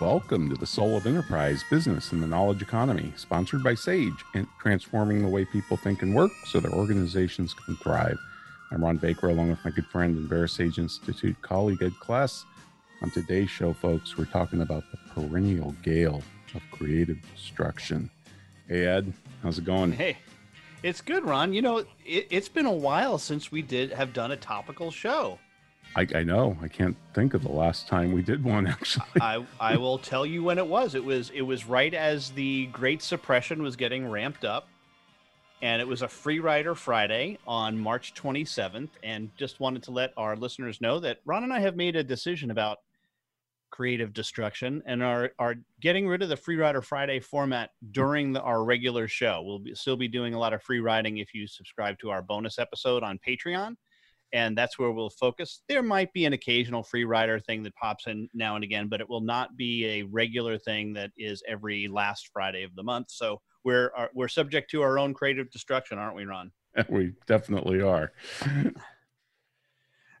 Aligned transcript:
Welcome 0.00 0.48
to 0.48 0.56
the 0.56 0.64
Soul 0.64 0.96
of 0.96 1.06
Enterprise 1.06 1.62
Business 1.68 2.12
and 2.12 2.22
the 2.22 2.26
Knowledge 2.26 2.62
Economy, 2.62 3.12
sponsored 3.16 3.62
by 3.62 3.74
Sage 3.74 4.24
and 4.34 4.46
transforming 4.58 5.20
the 5.20 5.28
way 5.28 5.44
people 5.44 5.76
think 5.76 6.00
and 6.00 6.14
work 6.14 6.30
so 6.46 6.58
their 6.58 6.72
organizations 6.72 7.52
can 7.52 7.76
thrive. 7.76 8.18
I'm 8.70 8.82
Ron 8.82 8.96
Baker, 8.96 9.28
along 9.28 9.50
with 9.50 9.62
my 9.62 9.70
good 9.70 9.86
friend 9.88 10.16
and 10.16 10.26
VeraSage 10.26 10.78
Institute 10.78 11.36
colleague 11.42 11.82
Ed 11.82 11.92
Kless. 12.00 12.44
On 13.02 13.10
today's 13.10 13.50
show, 13.50 13.74
folks, 13.74 14.16
we're 14.16 14.24
talking 14.24 14.62
about 14.62 14.84
the 14.90 14.96
perennial 15.12 15.76
gale 15.82 16.22
of 16.54 16.62
creative 16.70 17.18
destruction. 17.34 18.08
Hey, 18.68 18.86
Ed, 18.86 19.12
how's 19.42 19.58
it 19.58 19.66
going? 19.66 19.92
Hey, 19.92 20.16
it's 20.82 21.02
good, 21.02 21.26
Ron. 21.26 21.52
You 21.52 21.60
know, 21.60 21.84
it, 22.06 22.32
has 22.32 22.48
been 22.48 22.64
a 22.64 22.72
while 22.72 23.18
since 23.18 23.52
we 23.52 23.60
did 23.60 23.92
have 23.92 24.14
done 24.14 24.30
a 24.30 24.36
topical 24.38 24.90
show. 24.90 25.38
I, 25.96 26.06
I, 26.14 26.22
know. 26.22 26.56
I 26.62 26.68
can't 26.68 26.96
think 27.14 27.34
of 27.34 27.42
the 27.42 27.50
last 27.50 27.88
time 27.88 28.12
we 28.12 28.22
did 28.22 28.44
one. 28.44 28.66
Actually, 28.68 29.06
I 29.20 29.44
I 29.58 29.76
will 29.76 29.98
tell 29.98 30.24
you 30.24 30.42
when 30.42 30.58
it 30.58 30.66
was. 30.66 30.94
It 30.94 31.04
was 31.04 31.30
it 31.30 31.42
was 31.42 31.66
right 31.66 31.92
as 31.92 32.30
the 32.30 32.66
Great 32.66 33.02
Suppression 33.02 33.62
was 33.62 33.76
getting 33.76 34.08
ramped 34.08 34.44
up, 34.44 34.68
and 35.62 35.82
it 35.82 35.88
was 35.88 36.02
a 36.02 36.08
Free 36.08 36.38
Rider 36.38 36.74
Friday 36.74 37.38
on 37.46 37.78
March 37.78 38.14
27th. 38.14 38.90
And 39.02 39.30
just 39.36 39.58
wanted 39.60 39.82
to 39.84 39.90
let 39.90 40.12
our 40.16 40.36
listeners 40.36 40.80
know 40.80 41.00
that 41.00 41.18
Ron 41.24 41.44
and 41.44 41.52
I 41.52 41.60
have 41.60 41.76
made 41.76 41.96
a 41.96 42.04
decision 42.04 42.50
about 42.50 42.78
creative 43.70 44.12
destruction 44.12 44.82
and 44.86 45.02
are 45.02 45.30
are 45.38 45.56
getting 45.80 46.06
rid 46.06 46.22
of 46.22 46.28
the 46.28 46.36
Free 46.36 46.56
Rider 46.56 46.82
Friday 46.82 47.18
format 47.18 47.70
during 47.90 48.32
the, 48.32 48.42
our 48.42 48.62
regular 48.62 49.08
show. 49.08 49.42
We'll 49.44 49.58
be, 49.58 49.74
still 49.74 49.96
be 49.96 50.08
doing 50.08 50.34
a 50.34 50.38
lot 50.38 50.52
of 50.52 50.62
free 50.62 50.80
riding 50.80 51.18
if 51.18 51.34
you 51.34 51.48
subscribe 51.48 51.98
to 52.00 52.10
our 52.10 52.22
bonus 52.22 52.60
episode 52.60 53.02
on 53.02 53.18
Patreon 53.26 53.74
and 54.32 54.56
that's 54.56 54.78
where 54.78 54.90
we'll 54.90 55.10
focus. 55.10 55.62
There 55.68 55.82
might 55.82 56.12
be 56.12 56.24
an 56.24 56.32
occasional 56.32 56.82
free 56.82 57.04
rider 57.04 57.40
thing 57.40 57.62
that 57.64 57.74
pops 57.74 58.06
in 58.06 58.28
now 58.34 58.54
and 58.54 58.64
again, 58.64 58.88
but 58.88 59.00
it 59.00 59.08
will 59.08 59.20
not 59.20 59.56
be 59.56 59.86
a 59.86 60.02
regular 60.02 60.58
thing 60.58 60.92
that 60.94 61.10
is 61.16 61.42
every 61.48 61.88
last 61.88 62.30
Friday 62.32 62.62
of 62.62 62.74
the 62.76 62.82
month. 62.82 63.10
So 63.10 63.40
we're 63.64 63.92
uh, 63.96 64.06
we're 64.14 64.28
subject 64.28 64.70
to 64.70 64.82
our 64.82 64.98
own 64.98 65.14
creative 65.14 65.50
destruction, 65.50 65.98
aren't 65.98 66.16
we, 66.16 66.24
Ron? 66.24 66.50
We 66.88 67.12
definitely 67.26 67.80
are. 67.82 68.12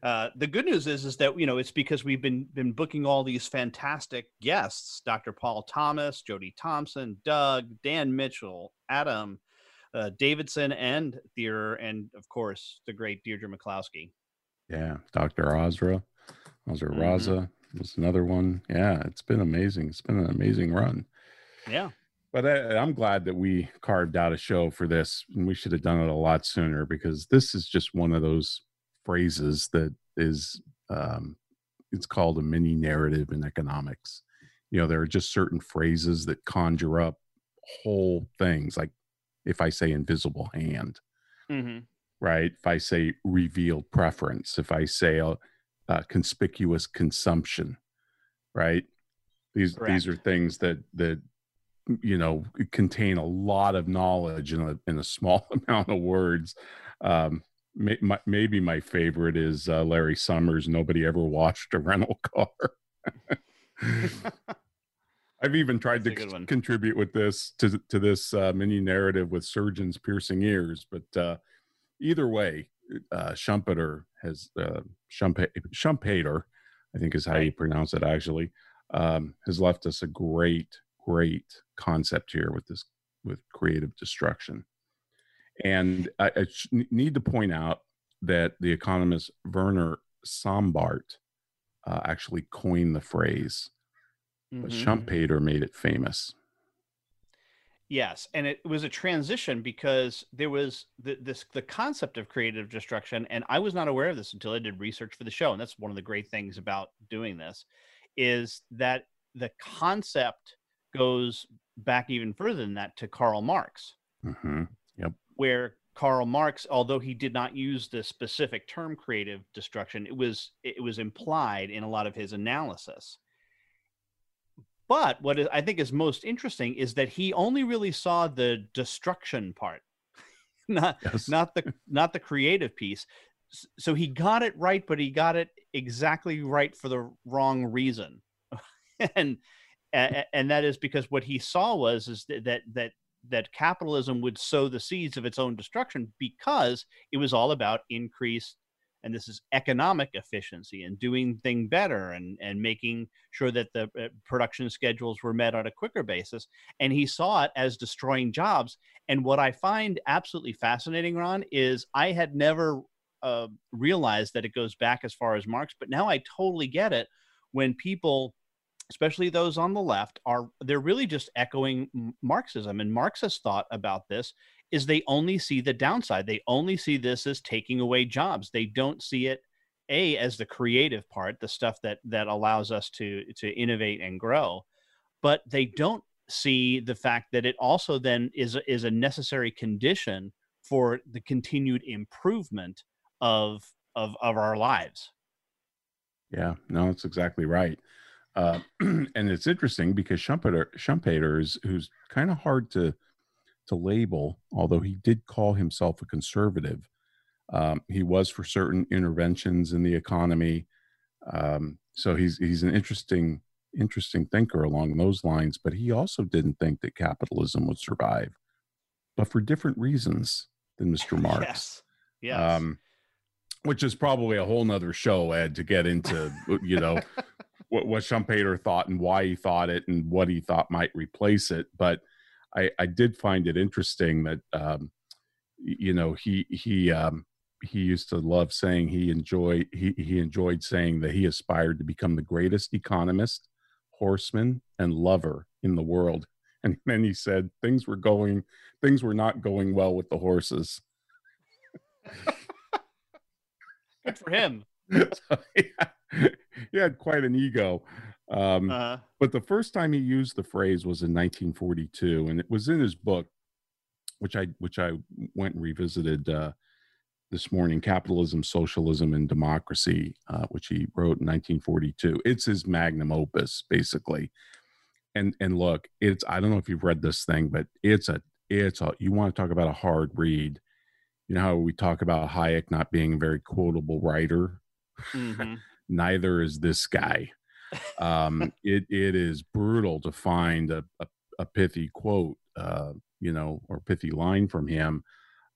Uh, 0.02 0.30
the 0.36 0.46
good 0.46 0.64
news 0.64 0.86
is, 0.86 1.04
is 1.04 1.18
that 1.18 1.38
you 1.38 1.44
know 1.44 1.58
it's 1.58 1.70
because 1.70 2.04
we've 2.04 2.22
been 2.22 2.46
been 2.54 2.72
booking 2.72 3.04
all 3.04 3.22
these 3.22 3.46
fantastic 3.46 4.26
guests: 4.40 5.02
Dr. 5.04 5.32
Paul 5.32 5.62
Thomas, 5.64 6.22
Jody 6.22 6.54
Thompson, 6.58 7.18
Doug, 7.22 7.66
Dan 7.82 8.16
Mitchell, 8.16 8.72
Adam, 8.88 9.38
uh, 9.94 10.10
Davidson 10.18 10.72
and 10.72 11.18
Theater, 11.34 11.74
and 11.74 12.10
of 12.14 12.28
course 12.28 12.80
the 12.86 12.92
great 12.92 13.22
Deirdre 13.24 13.48
McCloskey. 13.48 14.10
Yeah, 14.68 14.98
Dr. 15.12 15.56
Azra, 15.56 16.02
Azra 16.70 16.90
mm-hmm. 16.90 17.00
Raza 17.00 17.48
was 17.78 17.94
another 17.96 18.24
one. 18.24 18.62
Yeah, 18.68 19.02
it's 19.04 19.22
been 19.22 19.40
amazing. 19.40 19.88
It's 19.88 20.00
been 20.00 20.18
an 20.18 20.30
amazing 20.30 20.72
run. 20.72 21.06
Yeah. 21.68 21.90
But 22.32 22.46
I, 22.46 22.76
I'm 22.76 22.94
glad 22.94 23.24
that 23.24 23.34
we 23.34 23.68
carved 23.80 24.16
out 24.16 24.32
a 24.32 24.36
show 24.36 24.70
for 24.70 24.86
this, 24.86 25.24
and 25.34 25.46
we 25.46 25.54
should 25.54 25.72
have 25.72 25.82
done 25.82 26.00
it 26.00 26.08
a 26.08 26.14
lot 26.14 26.46
sooner 26.46 26.86
because 26.86 27.26
this 27.26 27.54
is 27.54 27.66
just 27.66 27.94
one 27.94 28.12
of 28.12 28.22
those 28.22 28.62
phrases 29.04 29.68
that 29.72 29.92
is 30.16 30.60
um, 30.88 31.36
it's 31.92 32.06
called 32.06 32.38
a 32.38 32.42
mini 32.42 32.74
narrative 32.74 33.30
in 33.32 33.44
economics. 33.44 34.22
You 34.70 34.80
know, 34.80 34.86
there 34.86 35.00
are 35.00 35.06
just 35.06 35.32
certain 35.32 35.58
phrases 35.58 36.26
that 36.26 36.44
conjure 36.44 37.00
up 37.00 37.16
whole 37.82 38.26
things 38.38 38.76
like 38.76 38.90
if 39.44 39.60
I 39.60 39.68
say 39.68 39.92
invisible 39.92 40.50
hand, 40.54 41.00
mm-hmm. 41.50 41.78
right? 42.20 42.52
If 42.56 42.66
I 42.66 42.78
say 42.78 43.14
revealed 43.24 43.90
preference, 43.90 44.58
if 44.58 44.72
I 44.72 44.84
say 44.84 45.18
a, 45.18 45.36
a 45.88 46.04
conspicuous 46.04 46.86
consumption, 46.86 47.76
right? 48.54 48.84
These 49.54 49.74
Correct. 49.74 49.92
these 49.92 50.08
are 50.08 50.16
things 50.16 50.58
that 50.58 50.78
that 50.94 51.20
you 52.02 52.18
know 52.18 52.44
contain 52.70 53.16
a 53.16 53.24
lot 53.24 53.74
of 53.74 53.88
knowledge 53.88 54.52
in 54.52 54.60
a 54.60 54.78
in 54.86 54.98
a 54.98 55.04
small 55.16 55.46
amount 55.66 55.88
of 55.88 56.00
words. 56.00 56.54
Um, 57.00 57.42
may, 57.74 57.98
my, 58.00 58.18
maybe 58.26 58.60
my 58.60 58.80
favorite 58.80 59.36
is 59.36 59.68
uh, 59.68 59.82
Larry 59.84 60.16
Summers. 60.16 60.68
Nobody 60.68 61.04
ever 61.04 61.22
watched 61.22 61.74
a 61.74 61.78
rental 61.78 62.20
car. 62.22 62.48
I've 65.42 65.56
even 65.56 65.78
tried 65.78 66.04
That's 66.04 66.22
to 66.22 66.30
c- 66.30 66.46
contribute 66.46 66.96
with 66.96 67.12
this 67.12 67.52
to 67.58 67.80
to 67.88 67.98
this 67.98 68.34
uh, 68.34 68.52
mini 68.54 68.80
narrative 68.80 69.30
with 69.30 69.44
surgeons 69.44 69.96
piercing 69.96 70.42
ears, 70.42 70.86
but 70.90 71.20
uh, 71.20 71.36
either 72.00 72.28
way, 72.28 72.68
uh, 73.12 73.32
Schumpeter 73.32 74.04
has 74.22 74.50
uh, 74.58 74.80
Schumpeter, 75.10 76.42
I 76.94 76.98
think 76.98 77.14
is 77.14 77.26
how 77.26 77.38
you 77.38 77.52
pronounce 77.52 77.94
it 77.94 78.02
actually, 78.02 78.50
um, 78.92 79.34
has 79.46 79.60
left 79.60 79.86
us 79.86 80.02
a 80.02 80.06
great, 80.06 80.68
great 81.06 81.46
concept 81.76 82.32
here 82.32 82.50
with 82.52 82.66
this 82.66 82.84
with 83.24 83.40
creative 83.52 83.94
destruction. 83.96 84.64
And 85.64 86.08
I, 86.18 86.30
I 86.36 86.46
need 86.90 87.14
to 87.14 87.20
point 87.20 87.52
out 87.52 87.80
that 88.22 88.52
the 88.60 88.72
economist 88.72 89.30
Werner 89.44 89.98
Sombart 90.26 91.16
uh, 91.86 92.00
actually 92.04 92.46
coined 92.50 92.94
the 92.94 93.00
phrase 93.00 93.70
mm-hmm. 94.52 94.62
but 94.62 94.70
Schumpeter 94.70 95.40
made 95.40 95.62
it 95.62 95.74
famous. 95.74 96.34
Yes, 97.88 98.28
and 98.34 98.46
it 98.46 98.60
was 98.64 98.84
a 98.84 98.88
transition 98.88 99.62
because 99.62 100.24
there 100.32 100.48
was 100.48 100.86
the, 101.02 101.18
this 101.20 101.44
the 101.52 101.60
concept 101.60 102.18
of 102.18 102.28
creative 102.28 102.68
destruction, 102.68 103.26
and 103.30 103.42
I 103.48 103.58
was 103.58 103.74
not 103.74 103.88
aware 103.88 104.08
of 104.08 104.16
this 104.16 104.32
until 104.32 104.52
I 104.52 104.60
did 104.60 104.78
research 104.78 105.16
for 105.16 105.24
the 105.24 105.30
show. 105.30 105.50
And 105.50 105.60
that's 105.60 105.76
one 105.76 105.90
of 105.90 105.96
the 105.96 106.02
great 106.02 106.28
things 106.28 106.56
about 106.56 106.90
doing 107.10 107.36
this, 107.36 107.64
is 108.16 108.62
that 108.70 109.06
the 109.34 109.50
concept 109.60 110.54
goes 110.96 111.46
back 111.78 112.10
even 112.10 112.32
further 112.32 112.60
than 112.60 112.74
that 112.74 112.96
to 112.98 113.08
Karl 113.08 113.42
Marx. 113.42 113.96
Mm-hmm. 114.24 114.64
Yep. 114.96 115.12
Where 115.34 115.74
Karl 115.94 116.26
Marx, 116.26 116.68
although 116.70 117.00
he 117.00 117.14
did 117.14 117.32
not 117.32 117.56
use 117.56 117.88
the 117.88 118.04
specific 118.04 118.68
term 118.68 118.94
creative 118.94 119.40
destruction, 119.52 120.06
it 120.06 120.16
was 120.16 120.52
it 120.62 120.80
was 120.80 121.00
implied 121.00 121.70
in 121.70 121.82
a 121.82 121.90
lot 121.90 122.06
of 122.06 122.14
his 122.14 122.32
analysis. 122.32 123.18
But 124.90 125.22
what 125.22 125.38
I 125.54 125.60
think 125.60 125.78
is 125.78 125.92
most 125.92 126.24
interesting 126.24 126.74
is 126.74 126.94
that 126.94 127.08
he 127.08 127.32
only 127.32 127.62
really 127.62 127.92
saw 127.92 128.26
the 128.26 128.66
destruction 128.74 129.54
part, 129.54 129.82
not 130.68 130.98
yes. 131.04 131.28
not 131.28 131.54
the 131.54 131.72
not 131.88 132.12
the 132.12 132.18
creative 132.18 132.74
piece. 132.74 133.06
So 133.78 133.94
he 133.94 134.08
got 134.08 134.42
it 134.42 134.52
right, 134.58 134.84
but 134.84 134.98
he 134.98 135.10
got 135.10 135.36
it 135.36 135.48
exactly 135.72 136.42
right 136.42 136.76
for 136.76 136.88
the 136.88 137.08
wrong 137.24 137.66
reason, 137.66 138.20
and 139.14 139.38
and 139.92 140.50
that 140.50 140.64
is 140.64 140.76
because 140.76 141.08
what 141.08 141.22
he 141.22 141.38
saw 141.38 141.76
was 141.76 142.08
is 142.08 142.24
that 142.28 142.62
that 142.72 142.90
that 143.28 143.52
capitalism 143.52 144.20
would 144.22 144.38
sow 144.38 144.68
the 144.68 144.80
seeds 144.80 145.16
of 145.16 145.24
its 145.24 145.38
own 145.38 145.54
destruction 145.54 146.12
because 146.18 146.84
it 147.12 147.18
was 147.18 147.32
all 147.32 147.52
about 147.52 147.82
increased 147.90 148.56
and 149.04 149.14
this 149.14 149.28
is 149.28 149.42
economic 149.52 150.10
efficiency 150.14 150.84
and 150.84 150.98
doing 150.98 151.38
thing 151.42 151.68
better 151.68 152.12
and 152.12 152.38
and 152.40 152.60
making 152.60 153.08
sure 153.30 153.50
that 153.50 153.72
the 153.74 153.90
uh, 153.98 154.08
production 154.26 154.68
schedules 154.68 155.18
were 155.22 155.34
met 155.34 155.54
on 155.54 155.66
a 155.66 155.70
quicker 155.70 156.02
basis. 156.02 156.46
And 156.80 156.92
he 156.92 157.06
saw 157.06 157.44
it 157.44 157.50
as 157.56 157.76
destroying 157.76 158.32
jobs. 158.32 158.78
And 159.08 159.24
what 159.24 159.38
i 159.38 159.50
find 159.50 160.00
absolutely 160.06 160.52
fascinating 160.52 161.16
ron 161.16 161.44
is 161.50 161.86
i 161.94 162.12
had 162.12 162.34
never 162.34 162.82
uh, 163.22 163.48
realized 163.72 164.32
that 164.34 164.44
it 164.44 164.54
goes 164.54 164.74
back 164.76 165.00
as 165.02 165.12
far 165.12 165.34
as 165.34 165.46
marx 165.46 165.74
but 165.78 165.90
now 165.90 166.08
i 166.08 166.22
totally 166.36 166.66
get 166.66 166.92
it 166.92 167.06
when 167.52 167.74
people 167.74 168.34
especially 168.90 169.30
those 169.30 169.56
on 169.56 169.72
the 169.72 169.80
left 169.80 170.18
are 170.26 170.50
they're 170.62 170.80
really 170.80 171.06
just 171.06 171.30
echoing 171.36 171.88
marxism. 172.22 172.80
And 172.80 172.92
marxist 172.92 173.42
thought 173.42 173.66
about 173.70 174.08
this 174.08 174.34
is 174.70 174.86
they 174.86 175.02
only 175.06 175.38
see 175.38 175.60
the 175.60 175.72
downside. 175.72 176.26
They 176.26 176.42
only 176.46 176.76
see 176.76 176.96
this 176.96 177.26
as 177.26 177.40
taking 177.40 177.80
away 177.80 178.04
jobs. 178.04 178.50
They 178.50 178.66
don't 178.66 179.02
see 179.02 179.26
it 179.26 179.42
a 179.88 180.16
as 180.16 180.36
the 180.36 180.46
creative 180.46 181.08
part, 181.10 181.40
the 181.40 181.48
stuff 181.48 181.80
that 181.82 181.98
that 182.04 182.28
allows 182.28 182.70
us 182.70 182.88
to 182.90 183.24
to 183.36 183.50
innovate 183.50 184.00
and 184.00 184.18
grow, 184.18 184.64
but 185.22 185.42
they 185.46 185.66
don't 185.66 186.04
see 186.28 186.78
the 186.78 186.94
fact 186.94 187.32
that 187.32 187.44
it 187.44 187.56
also 187.58 187.98
then 187.98 188.30
is 188.34 188.56
is 188.68 188.84
a 188.84 188.90
necessary 188.90 189.50
condition 189.50 190.32
for 190.62 191.00
the 191.10 191.20
continued 191.20 191.82
improvement 191.84 192.84
of 193.20 193.64
of 193.96 194.16
of 194.22 194.36
our 194.36 194.56
lives. 194.56 195.10
Yeah, 196.30 196.54
no, 196.68 196.86
that's 196.86 197.04
exactly 197.04 197.44
right. 197.44 197.78
Uh, 198.36 198.60
and 198.80 199.08
it's 199.16 199.48
interesting 199.48 199.92
because 199.92 200.20
Schumpeter, 200.20 201.40
is 201.40 201.58
who's 201.64 201.90
kind 202.08 202.30
of 202.30 202.38
hard 202.38 202.70
to 202.70 202.94
to 203.70 203.76
label, 203.76 204.38
although 204.52 204.80
he 204.80 204.96
did 204.96 205.26
call 205.26 205.54
himself 205.54 206.02
a 206.02 206.06
conservative. 206.06 206.88
Um, 207.52 207.82
he 207.88 208.02
was 208.02 208.28
for 208.28 208.44
certain 208.44 208.86
interventions 208.90 209.72
in 209.72 209.82
the 209.82 209.94
economy. 209.94 210.66
Um, 211.32 211.78
so 211.94 212.16
he's 212.16 212.38
he's 212.38 212.62
an 212.62 212.74
interesting 212.74 213.40
interesting 213.78 214.26
thinker 214.26 214.62
along 214.64 214.96
those 214.96 215.24
lines. 215.24 215.56
But 215.56 215.74
he 215.74 215.90
also 215.90 216.24
didn't 216.24 216.58
think 216.58 216.80
that 216.80 216.96
capitalism 216.96 217.66
would 217.66 217.78
survive, 217.78 218.34
but 219.16 219.28
for 219.28 219.40
different 219.40 219.78
reasons 219.78 220.48
than 220.78 220.92
Mr. 220.94 221.20
Marx. 221.20 221.40
yes. 221.42 221.82
Yes. 222.22 222.38
Um, 222.38 222.78
which 223.64 223.82
is 223.82 223.94
probably 223.94 224.38
a 224.38 224.44
whole 224.44 224.64
nother 224.64 224.92
show, 224.92 225.32
Ed, 225.32 225.54
to 225.56 225.62
get 225.62 225.86
into, 225.86 226.32
you 226.62 226.80
know, 226.80 226.98
what, 227.68 227.86
what 227.86 228.02
Schumpeter 228.02 228.60
thought 228.60 228.88
and 228.88 228.98
why 228.98 229.24
he 229.24 229.36
thought 229.36 229.68
it 229.70 229.84
and 229.86 230.10
what 230.10 230.28
he 230.28 230.40
thought 230.40 230.70
might 230.70 230.90
replace 230.94 231.50
it. 231.50 231.66
But 231.76 232.00
I, 232.56 232.70
I 232.78 232.86
did 232.86 233.16
find 233.16 233.46
it 233.46 233.56
interesting 233.56 234.24
that, 234.24 234.40
um, 234.52 234.90
you 235.58 235.92
know, 235.94 236.14
he, 236.14 236.46
he, 236.50 236.90
um, 236.90 237.24
he 237.62 237.80
used 237.80 238.08
to 238.08 238.16
love 238.16 238.52
saying 238.52 238.88
he 238.88 239.10
enjoyed 239.10 239.66
he, 239.70 239.94
he 239.98 240.18
enjoyed 240.18 240.62
saying 240.62 241.00
that 241.00 241.12
he 241.12 241.26
aspired 241.26 241.78
to 241.78 241.84
become 241.84 242.16
the 242.16 242.22
greatest 242.22 242.72
economist 242.72 243.48
horseman 243.98 244.62
and 244.78 244.94
lover 244.94 245.46
in 245.62 245.74
the 245.74 245.82
world 245.82 246.24
and 246.64 246.78
then 246.86 247.04
he 247.04 247.12
said 247.12 247.50
things 247.62 247.86
were 247.86 247.96
going 247.96 248.42
things 248.82 249.02
were 249.02 249.12
not 249.12 249.42
going 249.42 249.74
well 249.74 249.94
with 249.94 250.08
the 250.08 250.16
horses 250.16 250.80
Good 254.04 254.18
for 254.18 254.30
him. 254.30 254.64
so, 254.92 255.38
yeah, 255.56 256.28
he 256.72 256.78
had 256.78 256.98
quite 256.98 257.24
an 257.24 257.34
ego. 257.34 257.82
Um, 258.30 258.70
uh-huh. 258.70 258.98
But 259.18 259.32
the 259.32 259.40
first 259.40 259.74
time 259.74 259.92
he 259.92 259.98
used 259.98 260.36
the 260.36 260.44
phrase 260.44 260.86
was 260.86 261.02
in 261.02 261.12
1942, 261.12 262.28
and 262.28 262.40
it 262.40 262.50
was 262.50 262.68
in 262.68 262.80
his 262.80 262.94
book, 262.94 263.26
which 264.18 264.36
I 264.36 264.48
which 264.58 264.78
I 264.78 264.92
went 265.34 265.54
and 265.54 265.62
revisited 265.62 266.28
uh, 266.28 266.52
this 267.30 267.50
morning, 267.50 267.80
"Capitalism, 267.80 268.42
Socialism, 268.42 269.14
and 269.14 269.28
Democracy," 269.28 270.14
uh, 270.28 270.46
which 270.50 270.68
he 270.68 270.86
wrote 270.94 271.20
in 271.20 271.26
1942. 271.26 272.20
It's 272.24 272.44
his 272.44 272.66
magnum 272.66 273.12
opus, 273.12 273.64
basically. 273.68 274.30
And 275.14 275.34
and 275.40 275.58
look, 275.58 275.88
it's 276.00 276.24
I 276.28 276.40
don't 276.40 276.50
know 276.50 276.58
if 276.58 276.68
you've 276.68 276.84
read 276.84 277.02
this 277.02 277.24
thing, 277.24 277.48
but 277.48 277.66
it's 277.82 278.08
a 278.08 278.22
it's 278.48 278.80
a 278.80 278.94
you 278.98 279.12
want 279.12 279.34
to 279.34 279.42
talk 279.42 279.50
about 279.50 279.68
a 279.68 279.72
hard 279.72 280.12
read 280.14 280.60
you 281.30 281.36
know 281.36 281.42
how 281.42 281.54
we 281.54 281.72
talk 281.72 282.02
about 282.02 282.30
Hayek 282.30 282.72
not 282.72 282.90
being 282.90 283.12
a 283.14 283.16
very 283.16 283.38
quotable 283.38 284.00
writer. 284.00 284.60
Mm-hmm. 285.12 285.54
Neither 285.88 286.42
is 286.42 286.58
this 286.58 286.88
guy. 286.88 287.30
Um, 287.98 288.52
it 288.64 288.84
it 288.88 289.14
is 289.14 289.42
brutal 289.42 290.00
to 290.00 290.12
find 290.12 290.70
a, 290.70 290.84
a, 291.00 291.06
a 291.38 291.46
pithy 291.46 291.90
quote, 291.92 292.36
uh, 292.56 292.92
you 293.20 293.32
know, 293.32 293.60
or 293.68 293.80
pithy 293.80 294.10
line 294.10 294.48
from 294.48 294.66
him. 294.66 295.04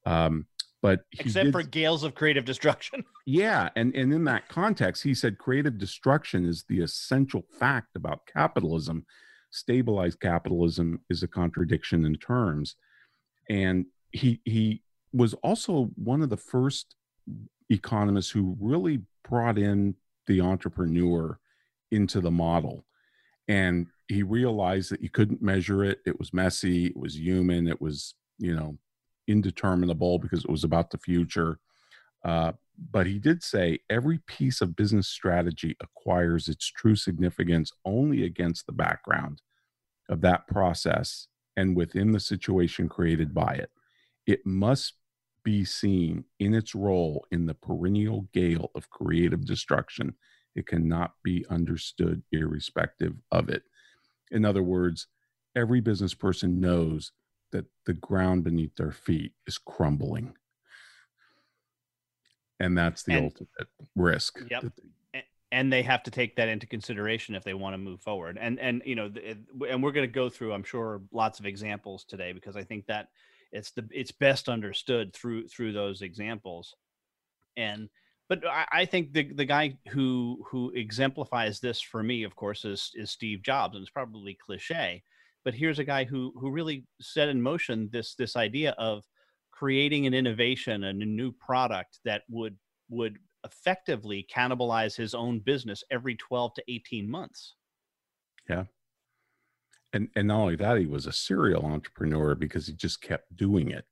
Um, 0.06 0.46
but 0.82 1.00
except 1.18 1.46
did, 1.46 1.52
for 1.52 1.62
gales 1.62 2.04
of 2.04 2.14
creative 2.14 2.44
destruction. 2.44 3.04
yeah, 3.26 3.70
and 3.74 3.94
and 3.94 4.12
in 4.12 4.24
that 4.24 4.48
context, 4.48 5.02
he 5.02 5.14
said 5.14 5.38
creative 5.38 5.78
destruction 5.78 6.44
is 6.44 6.64
the 6.68 6.80
essential 6.82 7.42
fact 7.58 7.96
about 7.96 8.26
capitalism. 8.26 9.06
Stabilized 9.50 10.20
capitalism 10.20 11.00
is 11.08 11.22
a 11.22 11.28
contradiction 11.28 12.04
in 12.04 12.16
terms, 12.16 12.76
and 13.48 13.86
he 14.12 14.42
he 14.44 14.82
was 15.14 15.32
also 15.34 15.90
one 15.94 16.20
of 16.20 16.28
the 16.28 16.36
first 16.36 16.96
economists 17.70 18.30
who 18.30 18.56
really 18.60 19.00
brought 19.26 19.56
in 19.56 19.94
the 20.26 20.40
entrepreneur 20.40 21.38
into 21.90 22.20
the 22.20 22.30
model. 22.30 22.84
And 23.48 23.86
he 24.08 24.22
realized 24.22 24.90
that 24.90 25.02
you 25.02 25.10
couldn't 25.10 25.42
measure 25.42 25.84
it. 25.84 26.00
It 26.06 26.18
was 26.18 26.32
messy, 26.32 26.86
it 26.86 26.96
was 26.96 27.18
human, 27.18 27.66
it 27.68 27.80
was, 27.80 28.14
you 28.38 28.54
know, 28.54 28.78
indeterminable 29.26 30.18
because 30.18 30.44
it 30.44 30.50
was 30.50 30.64
about 30.64 30.90
the 30.90 30.98
future. 30.98 31.58
Uh, 32.24 32.52
but 32.90 33.06
he 33.06 33.18
did 33.18 33.42
say 33.42 33.78
every 33.88 34.18
piece 34.26 34.60
of 34.60 34.76
business 34.76 35.08
strategy 35.08 35.76
acquires 35.80 36.48
its 36.48 36.66
true 36.66 36.96
significance 36.96 37.70
only 37.84 38.24
against 38.24 38.66
the 38.66 38.72
background 38.72 39.40
of 40.08 40.20
that 40.22 40.46
process 40.48 41.28
and 41.56 41.76
within 41.76 42.12
the 42.12 42.20
situation 42.20 42.88
created 42.88 43.32
by 43.32 43.54
it. 43.54 43.70
It 44.26 44.44
must 44.44 44.94
be 45.44 45.64
seen 45.64 46.24
in 46.40 46.54
its 46.54 46.74
role 46.74 47.26
in 47.30 47.46
the 47.46 47.54
perennial 47.54 48.26
gale 48.32 48.70
of 48.74 48.90
creative 48.90 49.44
destruction. 49.44 50.14
It 50.54 50.66
cannot 50.66 51.14
be 51.22 51.44
understood 51.50 52.22
irrespective 52.32 53.14
of 53.30 53.48
it. 53.48 53.62
In 54.30 54.44
other 54.44 54.62
words, 54.62 55.08
every 55.56 55.80
business 55.80 56.14
person 56.14 56.60
knows 56.60 57.12
that 57.52 57.66
the 57.86 57.94
ground 57.94 58.44
beneath 58.44 58.74
their 58.76 58.92
feet 58.92 59.32
is 59.46 59.58
crumbling. 59.58 60.34
And 62.60 62.76
that's 62.76 63.02
the 63.02 63.14
and, 63.14 63.24
ultimate 63.24 63.68
risk. 63.96 64.40
Yep. 64.50 64.64
and 65.52 65.72
they 65.72 65.82
have 65.82 66.02
to 66.04 66.10
take 66.10 66.36
that 66.36 66.48
into 66.48 66.66
consideration 66.66 67.34
if 67.34 67.44
they 67.44 67.54
want 67.54 67.74
to 67.74 67.78
move 67.78 68.00
forward. 68.00 68.38
And 68.40 68.58
and 68.58 68.82
you 68.84 68.94
know, 68.94 69.10
and 69.68 69.82
we're 69.82 69.92
going 69.92 70.08
to 70.08 70.12
go 70.12 70.28
through, 70.28 70.52
I'm 70.52 70.64
sure, 70.64 71.02
lots 71.12 71.40
of 71.40 71.46
examples 71.46 72.04
today 72.04 72.32
because 72.32 72.56
I 72.56 72.64
think 72.64 72.86
that 72.86 73.08
it's 73.52 73.70
the 73.72 73.88
it's 73.92 74.12
best 74.12 74.48
understood 74.48 75.14
through 75.14 75.48
through 75.48 75.72
those 75.72 76.02
examples 76.02 76.74
and 77.56 77.88
but 78.28 78.46
I, 78.46 78.66
I, 78.72 78.84
think 78.84 79.12
the 79.12 79.32
the 79.34 79.44
guy 79.44 79.76
who 79.88 80.44
who 80.50 80.70
exemplifies 80.70 81.60
this 81.60 81.80
for 81.80 82.02
me 82.02 82.22
of 82.22 82.34
course 82.36 82.64
is 82.64 82.90
is 82.94 83.10
steve 83.10 83.42
jobs 83.42 83.74
and 83.74 83.82
it's 83.82 83.90
probably 83.90 84.36
cliche 84.44 85.02
but 85.44 85.54
here's 85.54 85.78
a 85.78 85.84
guy 85.84 86.04
who 86.04 86.32
who 86.36 86.50
really 86.50 86.86
set 87.00 87.28
in 87.28 87.40
motion 87.40 87.88
this 87.92 88.14
this 88.14 88.36
idea 88.36 88.72
of 88.78 89.04
creating 89.50 90.06
an 90.06 90.14
innovation 90.14 90.84
and 90.84 91.02
a 91.02 91.06
new 91.06 91.32
product 91.32 92.00
that 92.04 92.22
would 92.28 92.56
would 92.88 93.18
effectively 93.44 94.26
cannibalize 94.34 94.96
his 94.96 95.14
own 95.14 95.38
business 95.38 95.84
every 95.90 96.16
12 96.16 96.54
to 96.54 96.64
18 96.68 97.08
months. 97.08 97.54
Yeah. 98.48 98.64
And 99.92 100.08
and 100.16 100.28
not 100.28 100.40
only 100.40 100.56
that 100.56 100.78
he 100.78 100.86
was 100.86 101.06
a 101.06 101.12
serial 101.12 101.64
entrepreneur 101.64 102.34
because 102.34 102.66
he 102.66 102.72
just 102.72 103.00
kept 103.00 103.36
doing 103.36 103.70
it 103.70 103.84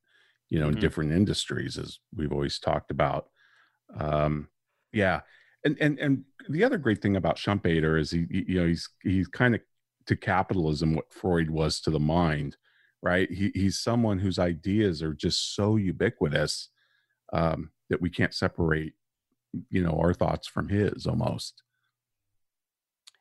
you 0.48 0.58
know 0.58 0.66
mm-hmm. 0.66 0.76
in 0.76 0.80
different 0.80 1.12
industries 1.12 1.78
as 1.78 2.00
we've 2.14 2.32
always 2.32 2.58
talked 2.58 2.90
about 2.90 3.28
um 3.98 4.48
yeah 4.92 5.20
and 5.64 5.76
and 5.80 5.98
and 5.98 6.24
the 6.48 6.64
other 6.64 6.78
great 6.78 7.00
thing 7.00 7.16
about 7.16 7.36
schumpeter 7.36 7.98
is 7.98 8.10
he, 8.10 8.26
he 8.30 8.44
you 8.48 8.60
know 8.60 8.66
he's 8.66 8.88
he's 9.02 9.28
kind 9.28 9.54
of 9.54 9.60
to 10.06 10.16
capitalism 10.16 10.94
what 10.94 11.12
freud 11.12 11.50
was 11.50 11.80
to 11.80 11.90
the 11.90 12.00
mind 12.00 12.56
right 13.02 13.30
he, 13.30 13.50
he's 13.54 13.78
someone 13.78 14.18
whose 14.18 14.38
ideas 14.38 15.02
are 15.02 15.14
just 15.14 15.54
so 15.54 15.76
ubiquitous 15.76 16.70
um 17.32 17.70
that 17.90 18.00
we 18.00 18.10
can't 18.10 18.34
separate 18.34 18.94
you 19.70 19.82
know 19.82 19.98
our 20.00 20.14
thoughts 20.14 20.48
from 20.48 20.68
his 20.68 21.06
almost 21.06 21.62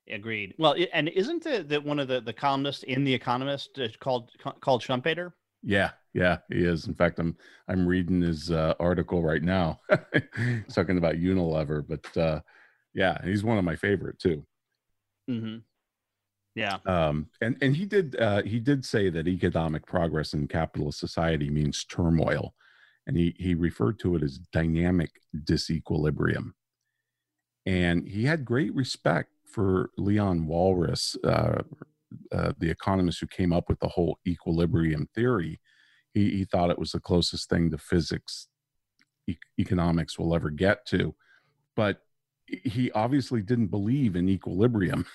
Agreed. 0.10 0.56
Well, 0.58 0.76
and 0.94 1.08
isn't 1.10 1.46
it 1.46 1.70
that 1.70 1.84
one 1.84 2.00
of 2.00 2.08
the, 2.08 2.20
the 2.20 2.34
columnists 2.34 2.84
in 2.84 3.04
The 3.04 3.14
Economist 3.14 3.80
called 4.00 4.32
called 4.60 4.82
Schumpeter? 4.82 5.32
Yeah, 5.64 5.92
yeah, 6.14 6.40
he 6.50 6.66
is. 6.66 6.88
In 6.88 6.96
fact, 6.96 7.20
I'm 7.20 7.38
I'm 7.68 7.86
reading 7.86 8.22
his 8.22 8.52
uh, 8.52 8.74
article 8.80 9.22
right 9.22 9.44
now. 9.44 9.80
he's 10.14 10.74
talking 10.76 10.98
about 10.98 11.16
Unilever, 11.16 11.86
but 11.88 12.18
uh, 12.18 12.42
yeah, 12.94 13.18
he's 13.24 13.44
one 13.44 13.58
of 13.58 13.64
my 13.64 13.76
favorite 13.76 14.20
too. 14.20 14.46
Mm-hmm. 15.30 15.58
Yeah. 16.56 16.78
Um, 16.86 17.28
and 17.40 17.58
and 17.62 17.76
he 17.76 17.86
did 17.86 18.20
uh, 18.20 18.42
he 18.44 18.60
did 18.60 18.84
say 18.86 19.10
that 19.10 19.28
economic 19.28 19.86
progress 19.86 20.34
in 20.34 20.48
capitalist 20.48 21.00
society 21.00 21.50
means 21.50 21.86
turmoil, 21.86 22.54
and 23.08 23.16
he 23.16 23.36
he 23.38 23.56
referred 23.56 24.00
to 24.00 24.16
it 24.16 24.24
as 24.24 24.38
dynamic 24.52 25.12
disequilibrium. 25.44 26.54
And 27.66 28.08
he 28.08 28.26
had 28.26 28.44
great 28.44 28.74
respect 28.74 29.30
for 29.46 29.92
Leon 29.98 30.48
Walras, 30.48 31.16
uh, 31.24 31.62
uh, 32.32 32.54
the 32.58 32.70
economist 32.70 33.20
who 33.20 33.28
came 33.28 33.54
up 33.54 33.70
with 33.70 33.80
the 33.80 33.88
whole 33.88 34.18
equilibrium 34.28 35.08
theory, 35.14 35.60
he, 36.14 36.30
he 36.30 36.46
thought 36.46 36.70
it 36.70 36.80
was 36.80 36.92
the 36.92 37.00
closest 37.00 37.50
thing 37.50 37.70
to 37.72 37.78
physics 37.78 38.48
e- 39.28 39.38
economics 39.60 40.18
will 40.18 40.36
ever 40.36 40.50
get 40.50 40.86
to. 40.88 41.16
But 41.76 42.02
he 42.48 42.92
obviously 42.92 43.42
didn't 43.42 43.68
believe 43.68 44.16
in 44.16 44.28
equilibrium 44.28 45.06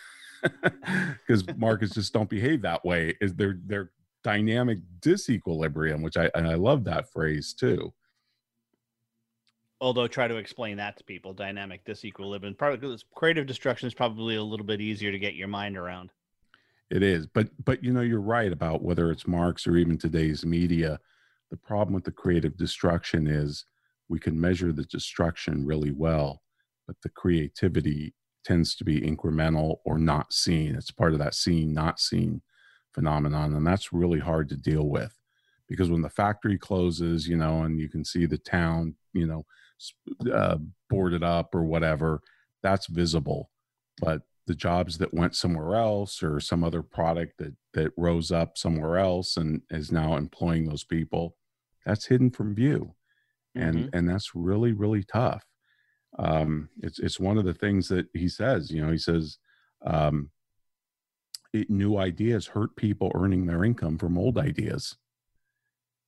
because 0.63 1.45
markets 1.57 1.95
just 1.95 2.13
don't 2.13 2.31
behave 2.31 2.63
that 2.63 2.85
way. 2.85 3.15
Is 3.21 3.35
they're 3.35 3.59
they're 3.67 3.91
dynamic 4.25 4.79
disequilibrium, 5.01 6.03
which 6.03 6.17
I 6.17 6.31
and 6.35 6.47
I 6.47 6.55
love 6.55 6.85
that 6.85 7.11
phrase 7.13 7.53
too 7.53 7.93
although 9.81 10.07
try 10.07 10.27
to 10.27 10.37
explain 10.37 10.77
that 10.77 10.97
to 10.97 11.05
people 11.05 11.33
dynamic 11.33 11.85
disequilibrium 11.85 12.57
probably 12.57 12.97
creative 13.15 13.47
destruction 13.47 13.87
is 13.87 13.95
probably 13.95 14.37
a 14.37 14.43
little 14.43 14.67
bit 14.67 14.81
easier 14.81 15.13
to 15.13 15.19
get 15.19 15.35
your 15.35 15.49
mind 15.49 15.77
around 15.77 16.11
it 16.91 17.03
is 17.03 17.27
but 17.27 17.49
but 17.65 17.83
you 17.83 17.93
know 17.93 18.01
you're 18.01 18.21
right 18.21 18.53
about 18.53 18.83
whether 18.83 19.11
it's 19.11 19.27
marx 19.27 19.67
or 19.67 19.77
even 19.77 19.99
today's 19.99 20.45
media 20.45 20.99
the 21.51 21.57
problem 21.57 21.95
with 21.95 22.05
the 22.05 22.11
creative 22.11 22.57
destruction 22.57 23.27
is 23.27 23.67
we 24.09 24.19
can 24.19 24.41
measure 24.41 24.73
the 24.73 24.85
destruction 24.85 25.67
really 25.67 25.91
well 25.91 26.43
but 26.87 26.97
the 27.03 27.09
creativity 27.09 28.15
tends 28.47 28.77
to 28.77 28.85
be 28.85 29.01
incremental 29.01 29.79
or 29.85 29.99
not 29.99 30.33
seen. 30.33 30.77
It's 30.77 30.93
part 30.93 31.13
of 31.13 31.19
that 31.19 31.35
seen, 31.35 31.75
not 31.75 31.99
seen 31.99 32.43
phenomenon. 32.95 33.55
And 33.55 33.67
that's 33.67 33.93
really 33.93 34.21
hard 34.21 34.49
to 34.51 34.57
deal 34.57 34.89
with 34.89 35.19
because 35.69 35.91
when 35.91 36.03
the 36.03 36.09
factory 36.09 36.57
closes, 36.57 37.27
you 37.27 37.37
know, 37.37 37.63
and 37.63 37.81
you 37.81 37.89
can 37.89 38.05
see 38.05 38.25
the 38.25 38.39
town, 38.39 38.95
you 39.13 39.27
know, 39.27 39.45
uh, 40.33 40.59
boarded 40.89 41.25
up 41.25 41.55
or 41.57 41.65
whatever, 41.65 42.21
that's 42.63 42.87
visible. 42.87 43.51
But 44.01 44.23
the 44.47 44.55
jobs 44.55 44.99
that 44.99 45.15
went 45.15 45.35
somewhere 45.35 45.77
else 45.77 46.23
or 46.23 46.39
some 46.41 46.63
other 46.63 46.83
product 46.83 47.39
that 47.39 47.55
that 47.75 47.93
rose 47.97 48.31
up 48.31 48.57
somewhere 48.57 48.97
else 48.97 49.37
and 49.37 49.63
is 49.71 49.91
now 49.93 50.17
employing 50.17 50.67
those 50.67 50.85
people, 50.85 51.37
that's 51.85 52.07
hidden 52.07 52.31
from 52.31 52.55
view, 52.55 52.95
and 53.55 53.77
mm-hmm. 53.77 53.97
and 53.97 54.09
that's 54.09 54.35
really 54.35 54.73
really 54.73 55.05
tough. 55.05 55.45
Um, 56.19 56.69
it's 56.83 56.99
it's 56.99 57.21
one 57.21 57.39
of 57.39 57.45
the 57.45 57.55
things 57.55 57.89
that 57.89 58.07
he 58.15 58.29
says. 58.29 58.71
You 58.71 58.85
know, 58.85 58.93
he 58.93 58.99
says. 58.99 59.39
Um, 59.85 60.31
it, 61.53 61.71
new 61.71 61.97
ideas 61.97 62.49
hurt 62.49 62.77
people 62.77 63.13
earning 63.15 63.47
their 63.47 63.65
income 63.65 63.99
from 63.99 64.19
old 64.19 64.37
ideas 64.37 64.97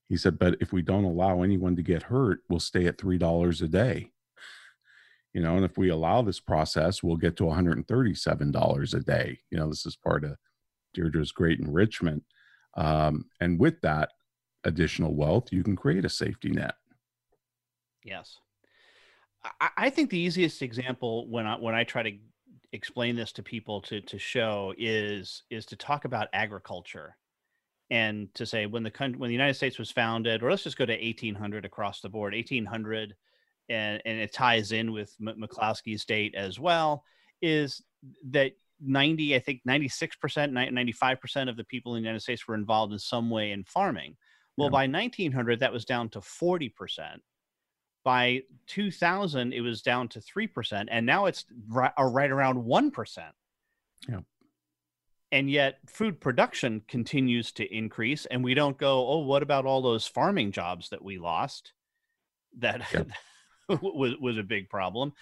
he 0.09 0.16
said, 0.16 0.38
but 0.38 0.57
if 0.61 0.73
we 0.73 0.83
don't 0.83 1.04
allow 1.04 1.42
anyone 1.42 1.76
to 1.76 1.83
get 1.83 2.04
hurt, 2.04 2.40
we'll 2.49 2.61
stay 2.61 2.87
at 2.87 2.97
$3 2.97 3.62
a 3.62 3.68
day. 3.68 4.11
You 5.35 5.42
know, 5.42 5.56
and 5.56 5.64
if 5.64 5.76
we 5.76 5.90
allow 5.90 6.23
this 6.23 6.40
process, 6.40 7.02
we'll 7.02 7.16
get 7.16 7.37
to 7.37 7.44
$137 7.44 8.94
a 8.94 9.00
day. 9.00 9.38
You 9.50 9.58
know, 9.58 9.68
this 9.68 9.87
is 9.87 9.97
part 9.97 10.25
of 10.25 10.37
Deirdre's 10.94 11.32
great 11.32 11.61
enrichment. 11.61 12.25
Um, 12.76 13.26
and 13.40 13.58
with 13.58 13.80
that 13.82 14.11
additional 14.64 15.14
wealth, 15.14 15.52
you 15.52 15.62
can 15.62 15.76
create 15.76 16.04
a 16.04 16.08
safety 16.08 16.50
net. 16.50 16.75
Yes. 18.04 18.38
I, 19.61 19.68
I 19.76 19.90
think 19.90 20.11
the 20.11 20.18
easiest 20.18 20.62
example 20.62 21.28
when 21.28 21.47
I 21.47 21.56
when 21.56 21.75
I 21.75 21.85
try 21.85 22.02
to 22.02 22.12
explain 22.73 23.16
this 23.16 23.32
to 23.32 23.42
people 23.42 23.80
to 23.82 24.00
to 24.00 24.18
show 24.18 24.75
is 24.76 25.42
is 25.50 25.66
to 25.66 25.76
talk 25.76 26.04
about 26.04 26.28
agriculture 26.32 27.16
and 27.90 28.32
to 28.35 28.44
say 28.44 28.66
when 28.66 28.82
the 28.82 28.92
when 29.16 29.28
the 29.28 29.35
United 29.35 29.54
States 29.54 29.78
was 29.78 29.90
founded, 29.90 30.42
or 30.42 30.50
let's 30.50 30.64
just 30.64 30.78
go 30.78 30.87
to 30.87 30.92
1800 30.92 31.64
across 31.64 32.00
the 32.00 32.08
board, 32.08 32.35
1800, 32.35 33.14
and 33.68 34.00
and 34.04 34.18
it 34.18 34.32
ties 34.32 34.72
in 34.72 34.92
with 34.92 35.14
M- 35.20 35.40
McCloskey's 35.40 36.04
date 36.04 36.34
as 36.34 36.58
well, 36.58 37.04
is 37.42 37.82
that 38.30 38.52
90, 38.80 39.34
I 39.34 39.38
think 39.40 39.60
96 39.64 40.16
percent, 40.16 40.52
95 40.52 41.20
percent 41.20 41.50
of 41.50 41.56
the 41.56 41.64
people 41.64 41.94
in 41.94 42.02
the 42.02 42.06
United 42.06 42.22
States 42.22 42.46
were 42.46 42.54
involved 42.54 42.92
in 42.92 42.98
some 42.98 43.30
way 43.30 43.52
in 43.52 43.64
farming. 43.64 44.16
Well, 44.56 44.68
yeah. 44.68 44.72
by 44.72 44.87
1900, 44.87 45.60
that 45.60 45.72
was 45.72 45.84
down 45.84 46.08
to 46.10 46.20
40 46.20 46.68
percent. 46.70 47.22
By 48.04 48.42
2000, 48.68 49.52
it 49.52 49.60
was 49.60 49.82
down 49.82 50.08
to 50.08 50.20
three 50.20 50.46
percent, 50.46 50.88
and 50.90 51.04
now 51.04 51.26
it's 51.26 51.44
right, 51.68 51.92
uh, 51.98 52.04
right 52.04 52.30
around 52.30 52.64
one 52.64 52.90
percent. 52.90 53.34
Yeah 54.08 54.20
and 55.30 55.50
yet 55.50 55.78
food 55.87 56.20
production 56.20 56.82
continues 56.88 57.52
to 57.52 57.75
increase 57.75 58.26
and 58.26 58.42
we 58.42 58.54
don't 58.54 58.78
go 58.78 59.06
oh 59.08 59.18
what 59.18 59.42
about 59.42 59.66
all 59.66 59.82
those 59.82 60.06
farming 60.06 60.52
jobs 60.52 60.88
that 60.88 61.02
we 61.02 61.18
lost 61.18 61.72
that 62.58 62.82
yep. 62.92 63.08
was 63.82 64.14
was 64.20 64.38
a 64.38 64.42
big 64.42 64.68
problem. 64.68 65.12